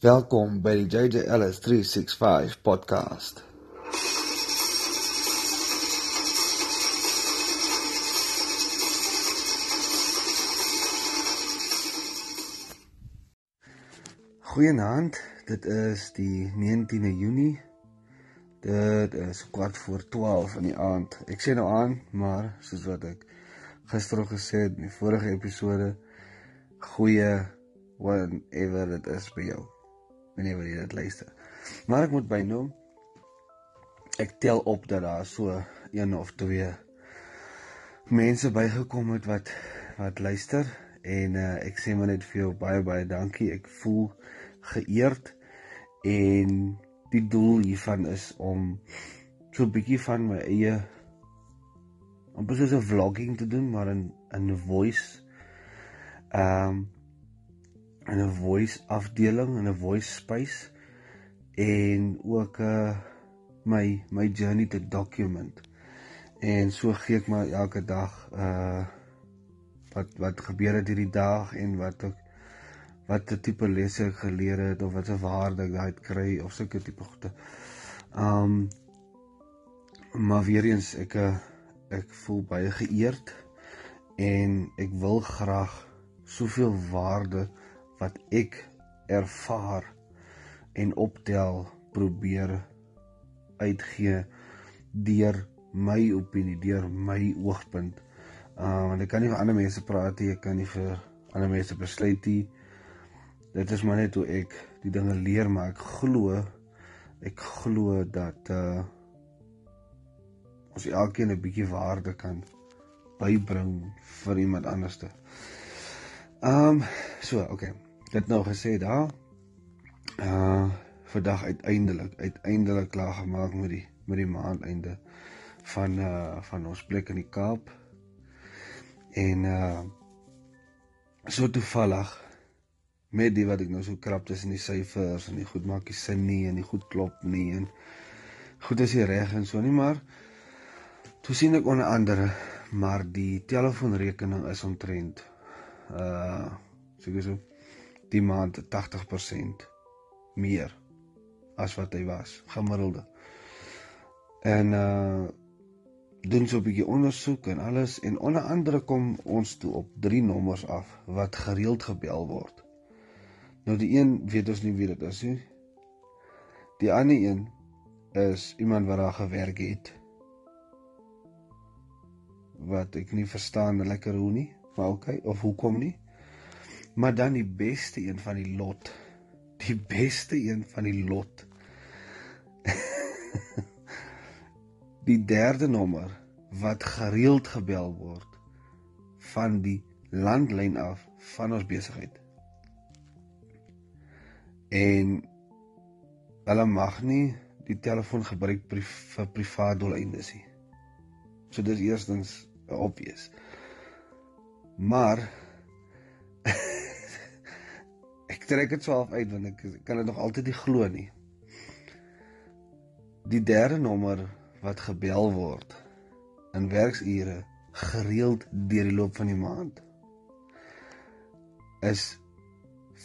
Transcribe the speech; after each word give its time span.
Welkom 0.00 0.62
by 0.64 0.72
die 0.78 0.86
JJ 0.88 1.26
Ellis 1.28 1.58
365 1.60 2.54
podcast. 2.64 3.42
Goeienaand. 14.40 15.18
Dit 15.44 15.68
is 15.68 16.06
die 16.16 16.48
19de 16.48 17.10
Junie. 17.18 17.60
Dit 18.64 19.14
is 19.14 19.42
kwart 19.50 19.76
voor 19.76 20.06
12 20.08 20.54
in 20.62 20.70
die 20.70 20.78
aand. 20.78 21.18
Ek 21.28 21.44
sê 21.44 21.52
nou 21.58 21.66
aan, 21.74 21.98
maar 22.16 22.54
soos 22.64 22.86
wat 22.88 23.04
ek 23.10 23.28
gister 23.92 24.24
al 24.24 24.30
gesê 24.32 24.62
het 24.62 24.80
in 24.80 24.88
die 24.88 24.94
vorige 24.96 25.28
episode, 25.34 25.90
goeie 26.94 27.28
whatever 28.00 28.96
dit 28.96 29.12
is 29.12 29.28
by 29.36 29.46
jou 29.50 29.60
wanneer 30.40 30.62
jy 30.64 30.84
dit 30.84 30.96
luister. 30.96 31.32
Maar 31.86 32.08
ek 32.08 32.14
moet 32.16 32.28
bynoem 32.28 32.70
ek 34.20 34.36
tel 34.42 34.60
op 34.68 34.86
dat 34.88 35.04
daar 35.04 35.26
so 35.26 35.54
een 35.92 36.14
of 36.16 36.32
twee 36.40 36.68
mense 38.10 38.50
bygekom 38.52 39.12
het 39.14 39.28
wat 39.28 39.52
wat 40.00 40.18
luister 40.18 40.66
en 41.02 41.36
uh, 41.36 41.56
ek 41.64 41.80
sê 41.80 41.94
maar 41.96 42.10
net 42.10 42.24
vir 42.32 42.42
jou 42.42 42.52
baie 42.56 42.82
baie 42.84 43.06
dankie. 43.08 43.52
Ek 43.54 43.68
voel 43.80 44.10
geëerd 44.74 45.32
en 46.08 46.56
die 47.12 47.24
doel 47.32 47.64
hiervan 47.64 48.06
is 48.08 48.30
om 48.36 48.78
so 49.50 49.64
'n 49.64 49.74
bietjie 49.76 50.00
van 50.00 50.28
my 50.28 50.40
eie 50.44 50.76
om 52.34 52.46
presies 52.46 52.72
'n 52.72 52.88
vlogging 52.92 53.36
te 53.36 53.46
doen 53.46 53.70
maar 53.70 53.88
in 53.92 54.12
'n 54.32 54.56
voice 54.56 55.20
ehm 56.30 56.68
um, 56.68 56.88
in 58.10 58.20
'n 58.20 58.32
voice 58.42 58.80
afdeling 58.86 59.58
in 59.58 59.68
'n 59.68 59.74
voice 59.74 60.10
space 60.12 60.70
en 61.54 62.18
ook 62.24 62.58
uh, 62.58 62.96
my 63.64 64.04
my 64.10 64.26
journey 64.28 64.66
te 64.66 64.88
document. 64.88 65.60
En 66.40 66.70
so 66.72 66.92
gee 66.92 67.16
ek 67.16 67.28
maar 67.28 67.48
elke 67.48 67.84
dag 67.84 68.28
uh 68.32 68.86
wat 69.90 70.18
wat 70.22 70.40
gebeur 70.40 70.74
het 70.78 70.88
hierdie 70.88 71.10
dag 71.10 71.54
en 71.58 71.76
wat 71.76 72.04
ek 72.06 72.18
wat 73.10 73.32
'n 73.32 73.40
tipe 73.40 73.68
lesse 73.68 74.04
ek 74.04 74.20
geleer 74.22 74.58
het 74.70 74.82
of 74.82 74.92
wat 74.92 75.08
'n 75.10 75.18
waarde 75.18 75.62
ek 75.62 75.72
daai 75.72 75.92
kry 75.92 76.38
of 76.38 76.52
sulke 76.52 76.78
tipe 76.78 77.04
goede. 77.04 77.32
Um 78.14 78.68
maar 80.12 80.44
weer 80.44 80.64
eens 80.64 80.94
ek 80.94 81.14
uh, 81.14 81.36
ek 81.90 82.10
voel 82.22 82.42
baie 82.42 82.70
geëerd 82.70 83.34
en 84.16 84.70
ek 84.78 84.90
wil 84.92 85.20
graag 85.20 85.74
soveel 86.24 86.74
waarde 86.90 87.48
wat 88.00 88.16
ek 88.32 88.56
ervaar 89.12 89.84
en 90.72 90.94
optel 90.96 91.66
probeer 91.92 92.54
uitgee 93.60 94.22
deur 94.90 95.42
my 95.72 96.00
opinie, 96.16 96.56
deur 96.58 96.88
my 96.88 97.34
oogpunt. 97.38 97.98
Uh 98.56 98.88
want 98.90 99.04
ek 99.04 99.10
kan 99.12 99.22
nie 99.22 99.30
vir 99.30 99.40
ander 99.40 99.56
mense 99.56 99.82
praat 99.86 100.20
nie, 100.20 100.32
ek 100.34 100.40
kan 100.46 100.56
nie 100.58 100.68
vir 100.68 100.96
ander 101.34 101.52
mense 101.52 101.76
besluit 101.78 102.26
nie. 102.26 102.40
Dit 103.54 103.70
is 103.74 103.84
maar 103.86 104.00
net 104.00 104.16
hoe 104.18 104.26
ek 104.40 104.56
die 104.84 104.94
dinge 104.94 105.14
leer, 105.20 105.50
maar 105.50 105.74
ek 105.74 105.84
glo 106.00 106.40
ek 107.26 107.44
glo 107.60 108.00
dat 108.08 108.50
uh 108.54 108.80
ons 110.70 110.86
elkeen 110.86 111.34
'n 111.34 111.42
bietjie 111.42 111.68
waarde 111.68 112.14
kan 112.14 112.40
bybring 113.20 113.92
vir 114.24 114.38
iemand 114.38 114.66
anderste. 114.66 115.10
Ehm 116.40 116.80
um, 116.80 116.84
so, 117.20 117.44
okay 117.52 117.74
dit 118.10 118.26
nou 118.26 118.42
gesê 118.44 118.78
daar. 118.78 119.10
Uh 120.18 120.70
vandag 121.10 121.42
uiteindelik 121.44 122.12
uiteindelik 122.22 122.90
klaar 122.90 123.14
gemaak 123.14 123.54
met 123.54 123.68
die 123.68 123.88
met 124.04 124.16
die 124.16 124.26
maand 124.26 124.62
einde 124.62 124.98
van 125.62 125.98
uh 125.98 126.42
van 126.42 126.66
ons 126.66 126.84
plek 126.86 127.08
in 127.08 127.22
die 127.22 127.28
Kaap. 127.30 127.70
En 129.12 129.44
uh 129.44 129.80
so 131.26 131.50
toevallig 131.50 132.30
met 133.10 133.34
die 133.34 133.46
wat 133.46 133.60
ek 133.60 133.70
nou 133.70 133.82
so 133.82 133.98
krap 133.98 134.26
tussen 134.26 134.54
die 134.54 134.62
syfers 134.62 135.28
en 135.30 135.40
die 135.40 135.46
goed 135.46 135.66
maak 135.66 135.90
nie 135.90 135.98
sin 135.98 136.24
nie 136.26 136.46
en 136.48 136.60
die 136.60 136.66
goed 136.66 136.86
klop 136.92 137.24
nie 137.26 137.50
en 137.56 137.66
goed 138.68 138.80
is 138.86 138.94
hier 138.94 139.10
reg 139.10 139.34
en 139.34 139.46
so 139.46 139.60
nie 139.60 139.74
maar 139.74 139.98
toe 141.26 141.34
sien 141.34 141.58
ek 141.58 141.66
onder 141.66 141.90
andere 141.90 142.30
maar 142.70 143.02
die 143.02 143.42
telefoonrekening 143.50 144.46
is 144.52 144.64
omtrent 144.64 145.24
uh 145.90 146.46
so 147.00 147.10
die 148.10 148.22
maand 148.22 148.62
80% 148.74 149.66
meer 150.34 150.72
as 151.60 151.76
wat 151.78 151.94
hy 151.94 152.04
was 152.08 152.42
gemiddelde. 152.54 153.04
En 154.42 154.72
uh 154.72 155.28
doen 156.20 156.46
so 156.46 156.58
'n 156.58 156.62
bietjie 156.62 156.86
ondersoek 156.86 157.46
en 157.46 157.58
alles 157.58 158.00
en 158.00 158.18
onder 158.18 158.42
andere 158.42 158.80
kom 158.80 159.18
ons 159.24 159.56
toe 159.56 159.72
op 159.72 159.88
drie 160.00 160.22
nommers 160.22 160.66
af 160.66 161.00
wat 161.06 161.36
gereeld 161.36 161.82
gebel 161.82 162.26
word. 162.28 162.64
Nou 163.64 163.78
die 163.78 163.98
een 163.98 164.28
weet 164.28 164.48
ons 164.48 164.62
nie 164.62 164.72
wie 164.72 164.86
dit 164.86 165.02
is 165.02 165.22
nie. 165.22 165.40
Die 166.78 166.92
ander 166.92 167.16
een 167.16 167.48
is 168.12 168.54
iemand 168.58 168.86
wat 168.86 168.96
daar 168.96 169.12
gewerk 169.12 169.58
het. 169.58 169.92
Wat 172.58 172.96
ek 172.96 173.12
nie 173.12 173.26
verstaan 173.26 173.86
lekker 173.86 174.14
hoe 174.14 174.30
nie, 174.30 174.52
maar 174.76 174.88
okay, 174.88 175.20
of 175.24 175.40
hoekom 175.40 175.78
nie? 175.78 175.99
Maar 176.94 177.14
dan 177.14 177.32
die 177.32 177.46
beste 177.46 178.06
een 178.06 178.18
van 178.18 178.34
die 178.34 178.56
lot. 178.56 178.92
Die 179.56 179.76
beste 179.76 180.36
een 180.36 180.64
van 180.66 180.84
die 180.84 181.04
lot. 181.04 181.46
die 185.10 185.24
derde 185.24 185.68
nommer 185.68 186.18
wat 186.60 186.84
gereeld 186.84 187.48
gebel 187.48 187.94
word 187.94 188.26
van 189.32 189.60
die 189.62 189.80
landlyn 190.10 190.76
af 190.76 191.06
van 191.34 191.54
ons 191.54 191.66
besigheid. 191.66 192.20
En 194.68 195.20
hulle 196.44 196.66
mag 196.66 197.02
nie 197.02 197.34
die 197.66 197.78
telefoon 197.78 198.24
gebruik 198.26 198.70
vir 198.70 199.28
privaat 199.34 199.80
doeleindes 199.80 200.32
nie. 200.34 200.44
So 201.50 201.62
dis 201.66 201.82
eerstens 201.82 202.34
obvious. 202.66 203.30
Maar 204.78 205.26
trek 208.50 208.72
dit 208.74 208.82
swaalf 208.82 209.12
uit 209.14 209.30
want 209.30 209.46
ek 209.50 209.60
kan 209.86 210.00
dit 210.00 210.08
nog 210.08 210.18
altyd 210.18 210.46
nie 210.50 210.58
glo 210.58 210.86
nie. 210.90 211.10
Die 213.30 213.42
derde 213.46 213.78
nommer 213.78 214.18
wat 214.64 214.82
gebel 214.88 215.30
word 215.36 215.70
in 216.58 216.66
werksure 216.72 217.36
gereeld 217.84 218.42
deur 218.50 218.86
die 218.90 218.96
loop 218.96 219.14
van 219.20 219.30
die 219.30 219.38
maand 219.38 219.78
is 221.86 222.02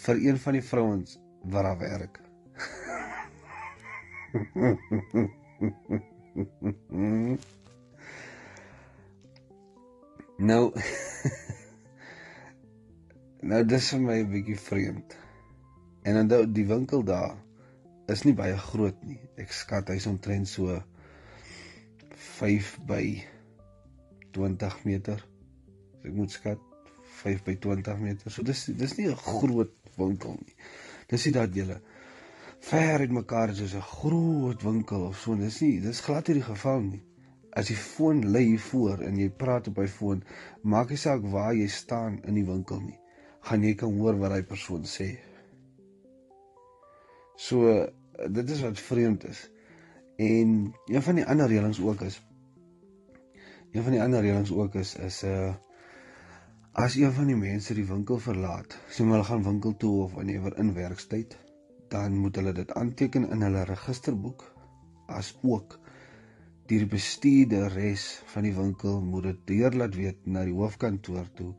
vir 0.05 0.17
een 0.23 0.37
van 0.41 0.53
die 0.57 0.65
vrouens 0.65 1.19
wat 1.53 1.63
daar 1.69 1.79
werk. 1.79 2.15
nou 10.49 10.63
Nou 13.45 13.61
dis 13.69 13.91
vir 13.93 13.99
my 14.01 14.15
'n 14.23 14.31
bietjie 14.31 14.57
vreemd. 14.57 15.15
En 16.05 16.27
dan 16.27 16.53
die 16.53 16.67
winkel 16.69 17.03
daar 17.03 17.33
is 18.13 18.21
nie 18.27 18.35
baie 18.37 18.57
groot 18.61 18.99
nie. 19.09 19.17
Ek 19.41 19.53
skat 19.53 19.89
hy's 19.89 20.05
omtrent 20.05 20.49
so 20.49 20.77
5 22.37 22.75
by 22.85 23.01
20 24.37 24.83
meter. 24.85 25.23
As 25.97 26.05
ek 26.05 26.13
moet 26.13 26.35
skat 26.35 26.61
5 27.23 27.41
by 27.47 27.55
20 27.63 28.03
meter. 28.03 28.29
So 28.29 28.45
dis 28.45 28.67
dis 28.77 28.97
nie 28.99 29.09
'n 29.09 29.17
groot 29.17 29.73
winkel 29.97 30.37
nie. 30.37 30.55
Dis 31.09 31.25
nie 31.25 31.33
dat 31.33 31.55
jy 31.55 31.65
ver 32.69 32.99
uit 32.99 33.11
mekaar 33.11 33.55
soos 33.55 33.73
'n 33.73 33.89
groot 33.97 34.61
winkel 34.61 35.07
of 35.09 35.17
so. 35.19 35.35
Dis 35.35 35.61
nie, 35.61 35.81
dis 35.81 36.01
glad 36.01 36.27
nie 36.27 36.39
die 36.41 36.49
geval 36.53 36.81
nie. 36.81 37.03
As 37.53 37.67
die 37.67 37.81
foon 37.81 38.21
lê 38.35 38.57
voor 38.57 39.01
en 39.01 39.17
jy 39.17 39.29
praat 39.29 39.67
op 39.67 39.77
hy 39.77 39.87
foon, 39.87 40.23
maak 40.61 40.89
nie 40.89 40.97
saak 40.97 41.21
waar 41.21 41.53
jy 41.55 41.67
staan 41.67 42.19
in 42.23 42.35
die 42.35 42.45
winkel 42.45 42.81
nie. 42.81 42.99
Gaan 43.41 43.63
jy 43.63 43.73
kan 43.75 43.93
hoor 43.97 44.17
wat 44.19 44.31
hy 44.31 44.41
persoon 44.43 44.83
sê. 44.83 45.17
So 47.35 47.87
dit 48.31 48.49
is 48.49 48.61
wat 48.61 48.79
vreemd 48.79 49.25
is. 49.27 49.49
En 50.15 50.73
een 50.85 51.01
van 51.01 51.15
die 51.15 51.25
ander 51.25 51.47
reëlings 51.47 51.81
ook 51.81 52.01
is 52.01 52.21
een 53.75 53.83
van 53.83 53.91
die 53.91 54.01
ander 54.01 54.21
reëlings 54.23 54.51
ook 54.51 54.75
is 54.79 54.95
is 54.95 55.23
'n 55.23 55.27
uh, 55.27 55.53
as 56.71 56.95
een 56.95 57.11
van 57.11 57.27
die 57.27 57.35
mense 57.35 57.73
die 57.73 57.87
winkel 57.87 58.19
verlaat, 58.19 58.77
sê 58.91 59.03
hulle 59.03 59.23
gaan 59.23 59.43
winkel 59.43 59.77
toe 59.77 60.03
of 60.03 60.13
wanneer 60.13 60.57
in 60.59 60.73
werkstyd, 60.73 61.37
dan 61.87 62.17
moet 62.17 62.35
hulle 62.35 62.51
dit 62.53 62.71
aanteken 62.71 63.29
in 63.31 63.41
hulle 63.41 63.63
registerboek 63.63 64.43
as 65.07 65.37
ook 65.41 65.79
die 66.71 66.85
bestuurderes 66.89 68.05
van 68.33 68.43
die 68.47 68.53
winkel 68.55 69.01
moet 69.01 69.23
dit 69.29 69.41
deur 69.51 69.77
laat 69.81 69.95
weet 69.95 70.25
na 70.25 70.43
die 70.47 70.55
hoofkantoor 70.57 71.27
toe 71.37 71.51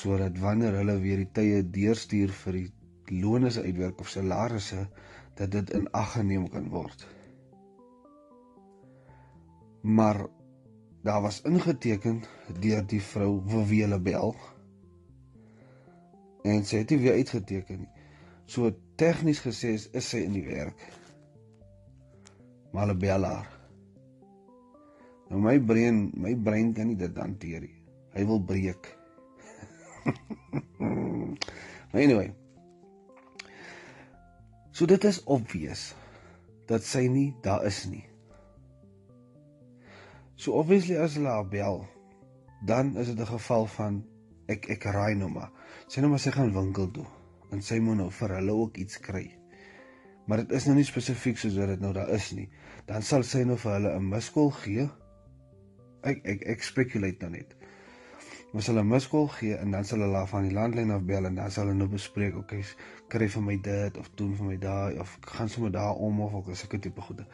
sodat 0.00 0.38
wanneer 0.40 0.78
hulle 0.80 0.98
weer 1.04 1.22
die 1.22 1.32
tye 1.38 1.62
deurstuur 1.78 2.32
vir 2.42 2.58
die 2.58 2.70
lone 3.10 3.50
se 3.50 3.62
uitwerk 3.62 4.00
of 4.00 4.08
salarisse 4.08 4.88
dat 5.34 5.50
dit 5.50 5.70
in 5.70 5.90
ag 5.90 6.12
geneem 6.12 6.48
kan 6.48 6.68
word. 6.68 7.06
Maar 9.80 10.26
daar 11.02 11.22
was 11.22 11.42
ingeteken 11.42 12.22
deur 12.60 12.86
die 12.86 13.02
vrou 13.02 13.42
wie 13.68 13.82
hulle 13.82 14.00
bel. 14.00 14.34
En 16.42 16.64
sy 16.64 16.82
het 16.82 16.88
dit 16.88 17.00
weer 17.00 17.20
uitgeteken. 17.20 17.86
So 18.46 18.72
tegnies 18.96 19.40
gesê 19.44 19.74
is, 19.76 19.88
is 19.92 20.08
sy 20.08 20.24
in 20.26 20.34
die 20.34 20.46
werk. 20.46 20.82
Maar 22.72 22.86
hulle 22.88 22.98
bel 22.98 23.24
haar. 23.28 23.48
Nou 25.28 25.42
my 25.44 25.58
brein, 25.60 26.08
my 26.16 26.34
brein 26.36 26.72
kan 26.74 26.88
nie 26.88 26.96
dit 26.96 27.16
hanteer 27.20 27.60
nie. 27.66 27.74
Hy 28.16 28.24
wil 28.26 28.40
breek. 28.48 28.88
anyway. 31.92 32.32
So 34.78 34.86
dit 34.86 35.04
is 35.04 35.16
obvious 35.26 35.88
dat 36.70 36.84
sy 36.86 37.08
nie 37.10 37.32
daar 37.42 37.64
is 37.66 37.80
nie. 37.90 38.04
So 40.38 40.54
obviously 40.60 40.94
as 41.02 41.16
hulle 41.18 41.32
haar 41.34 41.48
bel, 41.50 41.80
dan 42.62 42.92
is 42.94 43.10
dit 43.10 43.18
'n 43.18 43.26
geval 43.26 43.66
van 43.66 44.04
ek 44.46 44.68
ek 44.70 44.84
raai 44.84 45.14
nou 45.18 45.30
maar. 45.30 45.50
Sy 45.88 46.00
nou 46.00 46.10
maar 46.10 46.22
sy 46.22 46.30
gaan 46.30 46.54
winkel 46.54 46.90
toe 46.90 47.06
en 47.50 47.62
sy 47.62 47.80
moet 47.80 47.96
nou 47.96 48.10
vir 48.10 48.36
hulle 48.36 48.52
ook 48.52 48.76
iets 48.76 49.00
kry. 49.00 49.26
Maar 50.26 50.46
dit 50.46 50.52
is 50.52 50.66
nou 50.66 50.76
nie 50.76 50.86
spesifiek 50.86 51.38
soos 51.38 51.58
wat 51.58 51.74
dit 51.74 51.80
nou 51.80 51.92
daar 51.92 52.14
is 52.14 52.30
nie. 52.32 52.48
Dan 52.86 53.02
sal 53.02 53.22
sy 53.22 53.42
nou 53.42 53.56
vir 53.56 53.72
hulle 53.72 53.96
'n 53.98 54.08
miskol 54.08 54.50
gee. 54.50 54.88
Ek 56.02 56.22
ek 56.24 56.42
ek 56.46 56.62
speculate 56.62 57.18
nou 57.20 57.30
net 57.30 57.57
ons 58.56 58.68
hulle 58.70 58.82
miskol 58.84 59.26
gee 59.36 59.56
en 59.60 59.74
dan 59.76 59.84
sal 59.84 60.00
hulle 60.04 60.22
van 60.30 60.46
die 60.46 60.54
landlyn 60.56 60.94
af 60.94 61.02
bel 61.08 61.28
en 61.28 61.36
dan 61.36 61.50
sal 61.52 61.68
hulle 61.68 61.76
nou 61.82 61.88
bespreek, 61.92 62.36
okay, 62.40 62.62
kry 63.12 63.28
vir 63.34 63.44
my 63.44 63.56
dit 63.64 63.98
of 64.00 64.08
doen 64.20 64.32
vir 64.38 64.48
my 64.52 64.56
daai 64.62 65.00
of 65.02 65.18
gaan 65.34 65.52
sommer 65.52 65.72
daar 65.74 66.00
om 66.08 66.20
of 66.24 66.38
ook 66.40 66.54
sulke 66.56 66.80
tipe 66.80 67.04
goede. 67.04 67.26